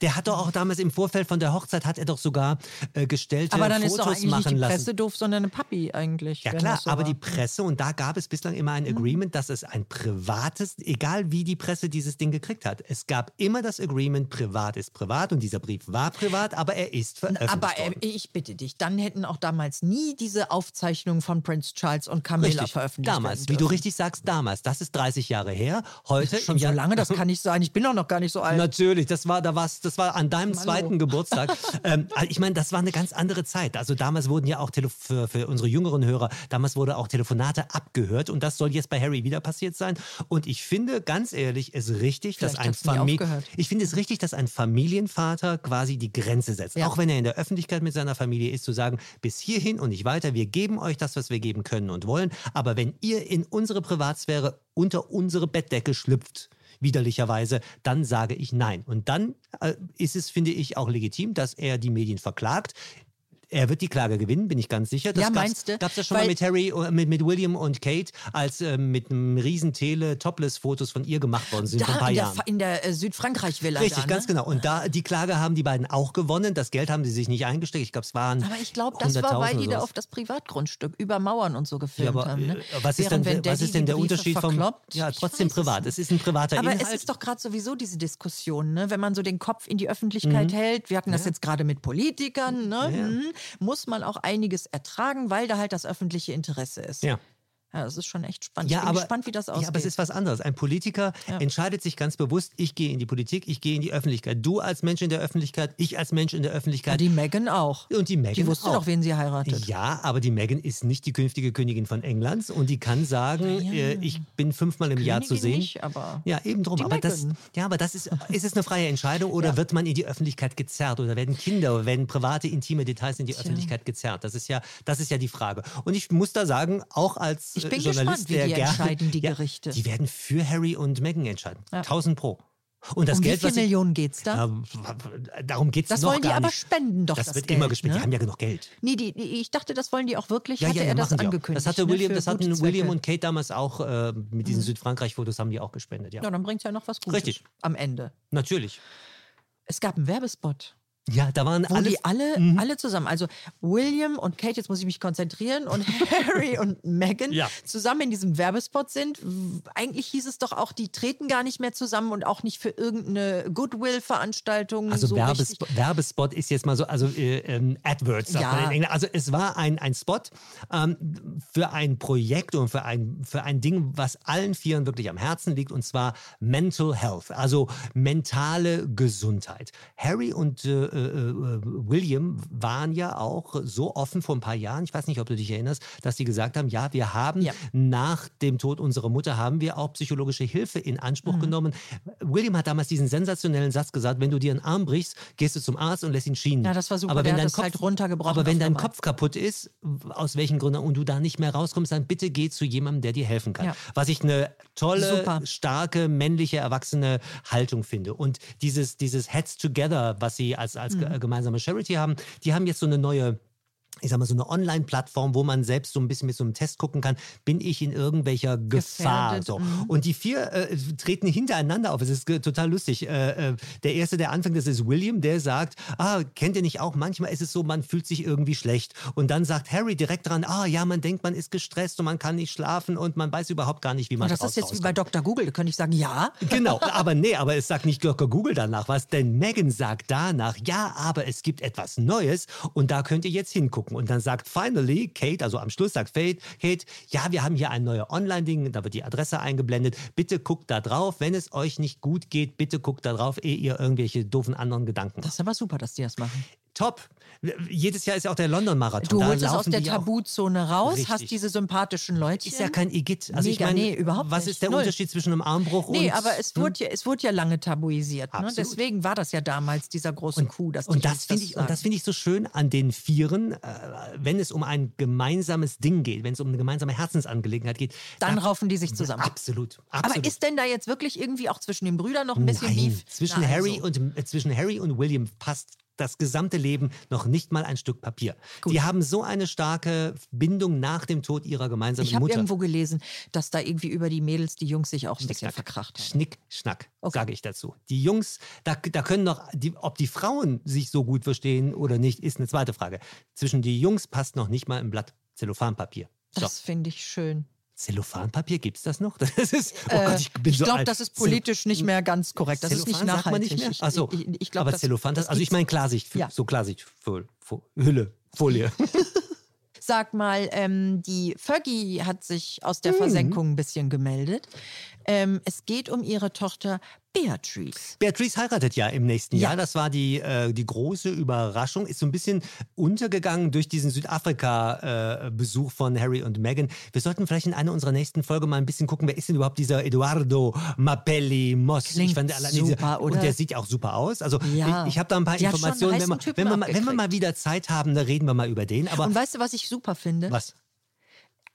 [0.02, 2.58] Der hat doch auch damals im Vorfeld von der Hochzeit hat er doch sogar
[2.94, 4.74] äh, gestellte Aber dann Fotos ist doch eigentlich machen nicht die lassen.
[4.76, 6.44] Presse doof, sondern eine Papi eigentlich.
[6.44, 7.08] Ja klar, so aber war.
[7.08, 8.98] die Presse, und da gab es bislang immer ein Mhm.
[8.98, 12.82] Agreement, dass es ein privates, egal wie die Presse dieses Ding gekriegt hat.
[12.88, 16.94] Es gab immer das Agreement, privat ist privat und dieser Brief war privat, aber er
[16.94, 18.00] ist veröffentlicht Aber äh, worden.
[18.02, 22.48] ich bitte dich, dann hätten auch damals nie diese Aufzeichnungen von Prince Charles und Camilla
[22.62, 24.62] Richtig, veröffentlicht damals, wie du richtig sagst, damals.
[24.62, 25.84] Das ist 30 Jahre her.
[26.10, 27.62] Heute Schon so lange, das kann nicht sein.
[27.62, 28.58] Ich bin doch noch gar nicht so alt.
[28.58, 30.63] Natürlich, das war, da war fast, das war an deinem Hallo.
[30.63, 31.56] zweiten Geburtstag.
[31.84, 33.75] ähm, also ich meine, das war eine ganz andere Zeit.
[33.75, 37.65] Also damals wurden ja auch Tele für, für unsere jüngeren Hörer, damals wurde auch Telefonate
[37.73, 39.97] abgehört und das soll jetzt bei Harry wieder passiert sein.
[40.30, 43.45] Und ich finde, ganz ehrlich, es ist richtig, dass Vielleicht ein Familie, aufgehört.
[43.58, 46.77] ich finde es richtig, dass ein Familienvater quasi die Grenze setzt.
[46.77, 46.88] Ja.
[46.88, 49.89] Auch wenn er in der Öffentlichkeit mit seiner Familie ist, zu sagen, bis hierhin und
[49.89, 50.34] nicht weiter.
[50.34, 52.32] Wir geben euch das, was wir geben können und wollen.
[52.53, 56.49] Aber wenn ihr in unsere Privatsphäre unter unsere Bettdecke schlüpft,
[56.80, 58.84] widerlicherweise, dann sage ich nein.
[58.86, 62.74] Und dann äh, ist es, finde ich, auch legitim, dass er die Medien verklagt.
[63.49, 65.13] Er wird die Klage gewinnen, bin ich ganz sicher.
[65.13, 65.77] Das Ja, meinst du?
[65.77, 68.77] Gab's ja schon mal Weil- mit Harry, äh, mit, mit William und Kate, als äh,
[68.77, 72.15] mit einem riesen Tele Topless-Fotos von ihr gemacht worden sind vor ein Da paar in
[72.15, 72.41] der, Jahren.
[72.45, 73.79] In der äh, Südfrankreich-Villa.
[73.79, 74.13] Richtig, da, ne?
[74.13, 74.45] ganz genau.
[74.45, 76.53] Und da die Klage haben die beiden auch gewonnen.
[76.55, 77.83] Das Geld haben sie sich nicht eingesteckt.
[77.83, 78.43] Ich glaube, es waren.
[78.43, 81.67] Aber ich glaube, das war, weil 100.000 die da auf das Privatgrundstück über Mauern und
[81.67, 82.47] so ja, gefilmt aber, haben.
[82.47, 82.57] Ne?
[82.57, 84.62] äh, was ist Während, denn, wenn was ist denn der Unterschied vom.
[84.93, 85.86] Ja, trotzdem es privat.
[85.86, 86.88] Es ist ein privater Aber Inhalt.
[86.89, 88.89] es ist doch gerade sowieso diese Diskussion, ne?
[88.89, 90.89] wenn man so den Kopf in die Öffentlichkeit hält.
[90.89, 92.67] Wir hatten das jetzt gerade mit Politikern.
[92.67, 92.89] Ne?
[92.89, 92.95] Mhm.
[92.95, 93.07] Ja.
[93.07, 97.04] Hm, muss man auch einiges ertragen, weil da halt das öffentliche Interesse ist.
[97.04, 97.19] ja.
[97.78, 98.72] Ja, das ist schon echt spannend.
[98.72, 99.63] Ja, ich bin aber, gespannt, wie das aussieht.
[99.63, 100.42] ja, aber es ist was anderes.
[100.42, 101.38] Ein Politiker Ja.
[101.40, 104.38] entscheidet sich ganz bewusst, ich gehe in die Politik, ich gehe in die Öffentlichkeit.
[104.42, 107.00] Du als Mensch in der Öffentlichkeit, ich als Mensch in der ja, Öffentlichkeit.
[107.00, 107.90] die Megan auch.
[107.92, 108.74] und die Megan Die wusste auch.
[108.76, 109.68] doch, wen sie heiratet.
[109.68, 113.62] Ja, aber die Megan ist nicht die künftige Königin von Englands und die kann sagen,
[113.62, 113.72] Ja.
[113.74, 115.60] äh, ich bin fünfmal im Jahr zu Königin sehen.
[115.60, 116.82] Nicht, aber Ja, eben drum.
[116.82, 119.94] Aber das, ja, aber das ist, ist es eine freie Entscheidung oder wird man in
[119.94, 124.24] die Öffentlichkeit gezerrt oder werden Kinder, werden private, intime Details in die Öffentlichkeit gezerrt?
[124.24, 125.63] Das ist ja, das ist ja die Frage.
[125.84, 128.69] Und ich muss da sagen, auch als Ich bin Journalist, gespannt, wie der die gerne,
[128.69, 129.69] entscheiden, die ja, Gerichte.
[129.71, 131.63] Die werden für Harry und Meghan entscheiden.
[131.71, 131.80] Ja.
[131.80, 132.38] 1000 pro.
[132.93, 134.36] Und das um Geld, wie viele ich, Millionen geht es da?
[134.45, 136.60] ja, darum geht es Das noch wollen die aber nicht.
[136.60, 137.95] spenden doch, Das, das wird Geld, immer gespendet.
[137.95, 137.99] ne?
[137.99, 138.69] Die haben ja genug Geld.
[138.82, 140.62] Nee, die, die, ich dachte, das wollen die auch wirklich.
[140.62, 141.58] Ja, hatte ja, er das angekündigt?
[141.58, 144.62] Das hatte ne, William, für das hatten William und Kate damals auch äh, mit diesen
[144.62, 146.13] Südfrankreich-Fotos haben die auch gespendet.
[146.13, 147.13] Ja, Ja, dann bringt es ja noch was Gutes.
[147.17, 147.43] Richtig.
[147.62, 148.13] Am Ende.
[148.32, 148.80] natürlich.
[149.65, 150.77] Es gab einen Werbespot,
[151.10, 151.89] Ja, da waren wo alle.
[151.89, 152.60] die alle, Mhm.
[152.60, 153.28] alle zusammen, also
[153.62, 155.86] William und Kate, jetzt muss ich mich konzentrieren, und
[156.28, 157.50] Harry und Meghan Ja.
[157.65, 159.20] zusammen in diesem Werbespot sind.
[159.74, 162.70] Eigentlich hieß es doch auch, die treten gar nicht mehr zusammen und auch nicht für
[162.70, 164.91] irgendeine Goodwill-Veranstaltung.
[164.91, 165.78] Also so Werbesp richtig.
[165.78, 168.70] Werbespot ist jetzt mal so, also äh, ähm, AdWords Ja.
[168.89, 170.20] Also es war ein, ein Spot
[170.72, 170.98] ähm,
[171.54, 175.56] für ein Projekt und für ein, für ein Ding, was allen Vieren wirklich am Herzen
[175.56, 179.72] liegt, und zwar Mental Health, also mentale Gesundheit.
[179.98, 185.07] Harry und äh, William waren ja auch so offen vor ein paar Jahren, ich weiß
[185.07, 187.53] nicht, ob du dich erinnerst, dass sie gesagt haben, ja, wir haben Ja.
[187.71, 191.41] nach dem Tod unserer Mutter haben wir auch psychologische Hilfe in Anspruch Mhm.
[191.41, 191.73] genommen.
[192.21, 195.60] William hat damals diesen sensationellen Satz gesagt, wenn du dir einen Arm brichst, gehst du
[195.62, 196.63] zum Arzt und lässt ihn schienen.
[196.65, 197.12] Ja, das war super.
[197.12, 198.73] Aber wenn dein das Kopf, halt runtergebrochen aber wenn dein.
[198.77, 199.71] Kopf kaputt ist,
[200.10, 203.12] aus welchen Gründen, und du da nicht mehr rauskommst, dann bitte geh zu jemandem, der
[203.13, 203.67] dir helfen kann.
[203.67, 203.75] Ja.
[203.95, 205.41] Was ich eine tolle, Super.
[205.45, 208.13] starke, männliche, erwachsene Haltung finde.
[208.13, 211.00] Und dieses, dieses Heads Together, was sie als, als Mhm.
[211.00, 213.39] ge- gemeinsame Charity haben, die haben jetzt so eine neue
[214.01, 216.53] ich sag mal, so eine Online-Plattform, wo man selbst so ein bisschen mit so einem
[216.53, 219.31] Test gucken kann, bin ich in irgendwelcher Gefahr.
[219.39, 219.60] Gefährdet, So.
[219.60, 219.83] mhm.
[219.88, 222.01] Und die vier äh, treten hintereinander auf.
[222.01, 223.07] Es ist total lustig.
[223.07, 226.79] Äh, äh, der erste, der anfängt, das ist William, der sagt, ah, kennt ihr nicht
[226.79, 228.93] auch, manchmal ist es so, man fühlt sich irgendwie schlecht.
[229.15, 232.19] Und dann sagt Harry direkt dran, ah ja, man denkt, man ist gestresst und man
[232.19, 234.65] kann nicht schlafen und man weiß überhaupt gar nicht, wie man Und das ist jetzt
[234.71, 234.83] wie rauskommt.
[234.83, 235.21] bei Dr.
[235.21, 235.45] Google.
[235.45, 236.31] Da könnte ich sagen, ja.
[236.49, 238.29] Genau, aber nee, aber es sagt nicht Dr.
[238.29, 243.03] Google danach was, denn Megan sagt danach, ja, aber es gibt etwas Neues und da
[243.03, 243.87] könnt ihr jetzt hingucken.
[243.95, 247.69] Und dann sagt finally Kate, also am Schluss sagt Kate, Kate, ja, wir haben hier
[247.71, 249.95] ein neues Online-Ding, da wird die Adresse eingeblendet.
[250.15, 253.56] Bitte guckt da drauf, wenn es euch nicht gut geht, bitte guckt da drauf, ehe
[253.56, 255.34] ihr irgendwelche doofen anderen Gedanken Das macht.
[255.34, 256.43] ist aber super, dass die das machen.
[256.78, 257.02] Top.
[257.70, 259.10] Jedes Jahr ist ja auch der London-Marathon.
[259.20, 259.84] Du holst es aus der.
[259.84, 261.10] Tabuzone raus, Richtig.
[261.10, 262.48] hast diese sympathischen Leute.
[262.50, 263.32] Ist ja kein Igitt.
[263.34, 264.54] Also ich Mega, meine, nee, überhaupt was nicht.
[264.54, 264.80] ist der Null.
[264.80, 265.94] Unterschied zwischen einem Armbruch und...
[266.00, 266.63] Nee, aber es Hm?
[266.63, 268.34] wurde, ja, es wurde ja lange tabuisiert.
[268.34, 268.52] Ne?
[268.58, 270.74] Deswegen war das ja damals dieser große Coup.
[270.74, 273.58] Dass Und das finde ich, und das finde ich so schön an den Vieren, äh,
[274.18, 277.94] wenn es um ein gemeinsames Ding geht, wenn es um eine gemeinsame Herzensangelegenheit geht.
[278.20, 279.22] Dann da- raufen die sich zusammen.
[279.22, 280.18] Absolut, absolut.
[280.18, 282.76] Aber ist denn da jetzt wirklich irgendwie auch zwischen den Brüdern noch ein bisschen Nein,
[282.78, 283.06] Beef?
[283.06, 284.02] zwischen Na, Harry also.
[284.02, 288.01] und äh, zwischen Harry und William passt das gesamte Leben noch nicht mal ein Stück
[288.01, 288.36] Papier.
[288.62, 288.73] Gut.
[288.73, 292.36] Die haben so eine starke Bindung nach dem Tod ihrer gemeinsamen Ich habe Mutter.
[292.36, 295.53] irgendwo gelesen, dass da irgendwie über die Mädels die Jungs sich auch ein bisschen Schnick,
[295.53, 295.53] schnack.
[295.53, 296.05] verkracht haben.
[296.07, 297.19] Schnick, schnack, Okay.
[297.19, 297.75] sage ich dazu.
[297.89, 301.97] Die Jungs, da, da können noch, die, ob die Frauen sich so gut verstehen oder
[301.97, 302.99] nicht, ist eine zweite Frage.
[303.33, 306.10] Zwischen die Jungs passt noch nicht mal ein Blatt Zellophanpapier.
[306.31, 306.41] So.
[306.41, 307.45] Das finde ich schön.
[307.78, 309.18] Zellophanpapier, gibt's das noch?
[309.38, 312.02] Das ist, oh Äh, Gott, ich bin ich so glaube, das ist politisch nicht mehr
[312.02, 312.63] ganz korrekt.
[312.63, 313.52] Das ist nicht Zellophan sagt man nachhaltig.
[313.60, 313.72] nicht?
[313.72, 314.10] Ich- Ach so.
[314.12, 316.30] ich, ich glaub, aber das- Zellophan, das, also ich meine Klarsicht, Ja.
[316.30, 318.72] so Klarsicht, Fol- Fol- Hülle, Folie.
[319.80, 322.82] Sag mal, ähm, die Fergie hat sich aus Mhm.
[322.84, 324.48] der Versenkung ein bisschen gemeldet.
[325.06, 326.82] Ähm, es geht um ihre Tochter
[327.23, 327.95] Beatrice.
[327.99, 329.49] Beatrice heiratet ja im nächsten Ja.
[329.49, 329.56] Jahr.
[329.58, 331.86] Das war die, äh, die große Überraschung.
[331.88, 332.41] Ist so ein bisschen
[332.75, 336.67] untergegangen durch diesen Südafrika-Besuch von Harry und Meghan.
[336.93, 339.36] Wir sollten vielleicht in einer unserer nächsten Folge mal ein bisschen gucken, wer ist denn
[339.36, 341.86] überhaupt dieser Eduardo Mappelli Moss?
[341.86, 343.15] Klingt fand allein diese- super, oder?
[343.15, 344.21] Und der sieht auch super aus.
[344.21, 344.84] Also Ja.
[344.86, 345.99] ich, ich habe da ein paar Die Informationen.
[345.99, 348.49] Wenn wir, wenn, wir mal, wenn wir mal wieder Zeit haben, da reden wir mal
[348.49, 348.88] über den.
[348.88, 350.32] Aber Und weißt du, was ich super finde?
[350.32, 350.53] was?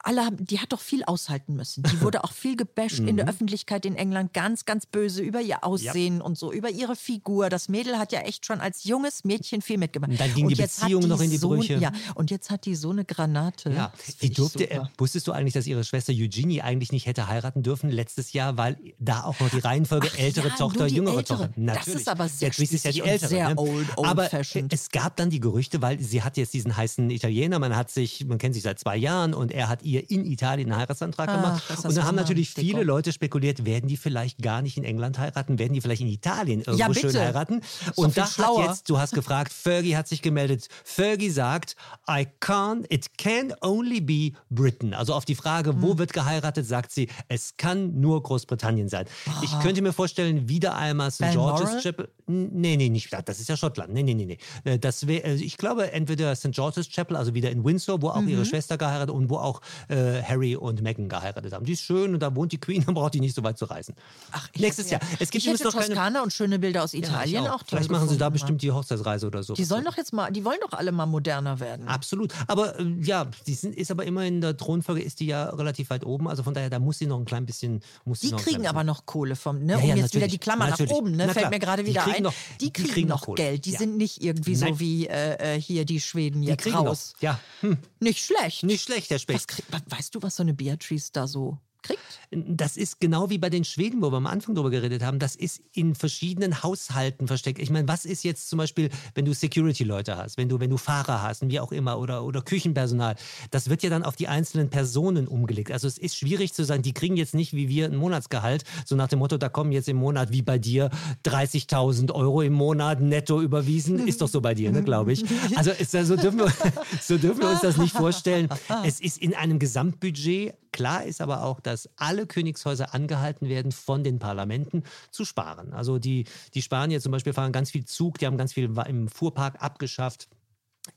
[0.03, 1.83] Alle haben, die hat doch viel aushalten müssen.
[1.83, 3.17] Die wurde auch viel gebasht in Mhm.
[3.17, 7.49] der Öffentlichkeit in England, ganz, ganz böse über ihr Aussehen und so, über ihre Figur.
[7.49, 10.11] Das Mädel hat ja echt schon als junges Mädchen viel mitgemacht.
[10.11, 11.75] Und dann ging die jetzt hat Beziehung noch in die so, Brüche.
[11.77, 13.69] Ja, und jetzt hat die so eine Granate.
[13.71, 17.27] Ja, Das die durfte, äh, wusstest du eigentlich, dass ihre Schwester Eugenie eigentlich nicht hätte
[17.27, 20.95] heiraten dürfen letztes Jahr, weil da auch noch die Reihenfolge Ach ältere ja, Tochter, die
[20.95, 21.37] jüngere ältere.
[21.37, 21.53] Tochter.
[21.55, 21.99] Das Natürlich.
[22.01, 23.29] ist aber sehr Beatrice ist ja die und ältere.
[23.29, 23.55] sehr ne?
[23.57, 24.73] old- aber old-fashioned.
[24.73, 28.25] es gab dann die Gerüchte, weil sie hat jetzt diesen heißen Italiener, man hat sich,
[28.25, 31.35] man kennt sich seit zwei Jahren und er hat ihr in Italien einen Heiratsantrag Ach,
[31.35, 31.63] gemacht.
[31.69, 35.19] das Und da haben natürlich viele Leute spekuliert, werden die vielleicht gar nicht in England
[35.19, 37.61] heiraten, werden die vielleicht in Italien irgendwo Ja, schön heiraten.
[37.95, 40.67] Und viel da hat jetzt Du hast gefragt, Fergie hat sich gemeldet.
[40.83, 41.75] Fergie sagt,
[42.09, 44.93] I can't, it can only be Britain.
[44.93, 45.81] Also auf die Frage, Hm.
[45.81, 49.05] wo wird geheiratet, sagt sie, es kann nur Großbritannien sein.
[49.41, 49.61] Ich Ah.
[49.61, 51.31] könnte mir vorstellen, wieder einmal St.
[51.31, 52.09] George's Chapel.
[52.27, 53.11] Nee, nee, nicht.
[53.25, 53.93] Das ist ja Schottland.
[53.93, 54.37] Nee, nee, nee, nee.
[54.63, 56.51] Äh, Das wär, also ich glaube, entweder St.
[56.51, 58.29] George's Chapel, also wieder in Windsor, wo auch Mhm.
[58.29, 61.65] ihre Schwester geheiratet und wo auch äh, Harry und Meghan geheiratet haben.
[61.65, 63.65] Die ist schön und da wohnt die Queen, dann braucht die nicht so weit zu
[63.65, 63.95] reisen.
[64.31, 65.01] Ach, Nächstes ja- Jahr.
[65.19, 65.87] Es gibt ich hätte noch keine.
[65.87, 67.57] Toskana und schöne Bilder aus Ja, Italien auch.
[67.59, 69.53] toll Vielleicht machen sie da gefunden, bestimmt die Hochzeitsreise oder so.
[69.53, 71.87] Die sollen doch jetzt mal, die wollen doch alle mal moderner werden.
[71.87, 72.33] Absolut.
[72.47, 75.89] Aber äh, ja, die sind, ist aber immer in der Thronfolge ist die ja relativ
[75.89, 76.27] weit oben.
[76.27, 77.81] Also von daher, da muss sie noch ein klein bisschen.
[78.05, 79.73] Muss Die noch kriegen aber noch Kohle vom, ne?
[79.73, 80.91] Ja, um ja, jetzt wieder die Klammer Natürlich.
[80.91, 81.29] nach oben, ne?
[81.29, 82.23] Fällt mir gerade Die wieder ein.
[82.23, 83.35] noch- die, die kriegen kriegen noch Kohle.
[83.35, 83.65] Geld.
[83.65, 83.79] Die Ja.
[83.79, 84.79] sind nicht irgendwie so Nein.
[84.79, 87.13] wie äh, äh, hier die Schweden Die jetzt kriegen raus.
[87.15, 87.21] noch.
[87.21, 88.63] Ja, hm, Nicht schlecht.
[88.63, 89.63] nicht schlecht, Herr Specht.
[89.87, 91.99] Weißt du, was so eine Beatrice da so kriegt?
[92.31, 95.19] Das ist genau wie bei den Schweden, wo wir am Anfang drüber geredet haben.
[95.19, 97.59] Das ist in verschiedenen Haushalten versteckt.
[97.59, 100.77] Ich meine, was ist jetzt zum Beispiel, wenn du Security-Leute hast, wenn du, wenn du
[100.77, 103.15] Fahrer hast, wie auch immer, oder, oder Küchenpersonal?
[103.51, 105.71] Das wird ja dann auf die einzelnen Personen umgelegt.
[105.71, 108.95] Also es ist schwierig zu sagen, die kriegen jetzt nicht wie wir ein Monatsgehalt, so
[108.95, 110.89] nach dem Motto, da kommen jetzt im Monat wie bei dir
[111.25, 114.07] 30.000 Euro im Monat netto überwiesen.
[114.07, 115.23] Ist doch so bei dir, ne, glaube ich.
[115.55, 116.53] Also ist, so, dürfen wir,
[117.01, 118.49] so dürfen wir uns das nicht vorstellen.
[118.83, 120.55] Es ist in einem Gesamtbudget.
[120.73, 125.71] Klar ist aber auch, dass alle Königshäuser angehalten werden, von den Parlamenten zu sparen.
[125.71, 129.07] Also die, die Spanier zum Beispiel fahren ganz viel Zug, die haben ganz viel im
[129.07, 130.27] Fuhrpark abgeschafft.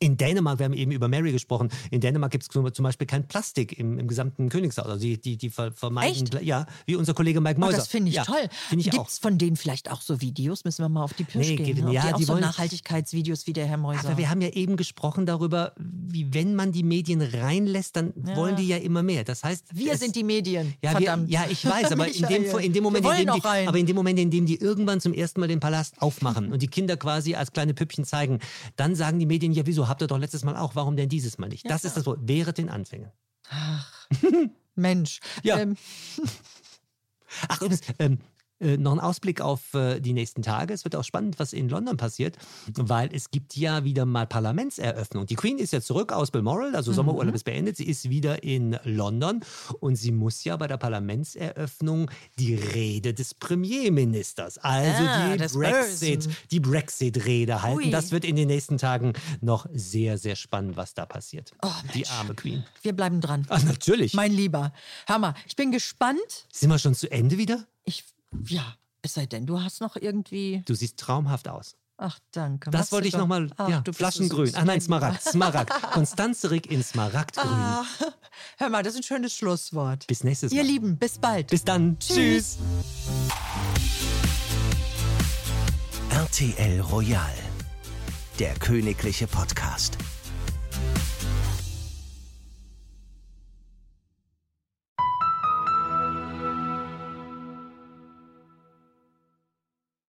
[0.01, 3.29] In Dänemark, wir haben eben über Mary gesprochen, in Dänemark gibt es zum Beispiel kein
[3.29, 4.87] Plastik im, im gesamten Königshaus.
[4.87, 6.43] Also die, die, die ver- vermeiden, Echt?
[6.43, 7.77] Ja, wie unser Kollege Mike Oh, Mäuser.
[7.79, 8.49] das finde ich ja, toll.
[8.69, 10.65] Finde ich Gibt es von denen vielleicht auch so Videos?
[10.65, 11.85] Müssen wir mal auf die Pirsch Nee, gehen.
[11.85, 11.93] Ne?
[11.93, 14.09] Ja, die auch die so wollen- Nachhaltigkeitsvideos wie der Herr Mäuser.
[14.09, 18.57] Aber wir haben ja eben gesprochen darüber, wie wenn man die Medien reinlässt, dann wollen
[18.57, 19.23] die ja immer mehr.
[19.23, 20.75] Das heißt, wir es- sind die Medien.
[20.83, 23.79] Ja, wir, ja, ich weiß, aber in dem, in dem Moment, in dem die, aber
[23.79, 26.69] in dem Moment, in dem die irgendwann zum ersten Mal den Palast aufmachen und die
[26.69, 28.41] Kinder quasi als kleine Püppchen zeigen,
[28.75, 31.39] dann sagen die Medien, ja, wieso habt ihr doch letztes Mal auch, warum denn dieses
[31.39, 31.69] Mal nicht?
[31.69, 33.13] das ist das Wort, während den Anfängen.
[34.75, 35.21] Mensch.
[35.43, 35.59] Ja.
[35.59, 35.77] Ähm,
[37.49, 38.19] Ach, übrigens, ähm,
[38.61, 40.73] äh, noch ein Ausblick auf äh, die nächsten Tage.
[40.75, 42.37] Es wird auch spannend, was in London passiert,
[42.75, 45.27] weil es gibt ja wieder mal Parlamentseröffnung.
[45.27, 47.77] Die Queen ist ja zurück aus Balmoral, also Sommerurlaub ist beendet.
[47.77, 49.41] Sie ist wieder in London
[49.81, 56.29] und sie muss ja bei der Parlamentseröffnung die Rede des Premierministers, also Ah, die Brexit,
[56.51, 57.79] die Brexit-Rede halten.
[57.79, 57.91] Ui.
[57.91, 61.53] Das wird in den nächsten Tagen noch sehr, sehr spannend, was da passiert.
[61.63, 62.65] Oh, die arme Queen.
[62.83, 63.47] wir bleiben dran.
[63.49, 64.15] Ach, natürlich.
[64.15, 64.73] Mein Lieber.
[65.09, 66.47] Mal, ich bin gespannt.
[66.53, 67.65] Sind wir schon zu Ende wieder?
[67.85, 68.05] Ich,
[68.47, 70.63] ja, es sei denn, du hast noch irgendwie.
[70.67, 71.77] Du siehst traumhaft aus.
[71.99, 72.71] Ach, danke.
[72.71, 74.47] Das Machst wollte ich nochmal, ja, du so Flaschengrün.
[74.47, 74.55] süß.
[74.57, 75.71] Ach nein, Smaragd, Smaragd.
[75.93, 77.51] Konstanze Rick in Smaragdgrün.
[77.51, 77.85] Ah,
[78.59, 80.07] hör mal, das ist ein schönes Schlusswort.
[80.07, 80.69] Bis nächstes Ihr Mal.
[80.71, 81.49] Lieben, bis bald.
[81.49, 81.99] Bis dann.
[81.99, 82.17] Tschüss.
[82.17, 82.59] Tschüss.
[86.11, 87.33] RTL Royal.
[88.39, 89.97] Der königliche Podcast.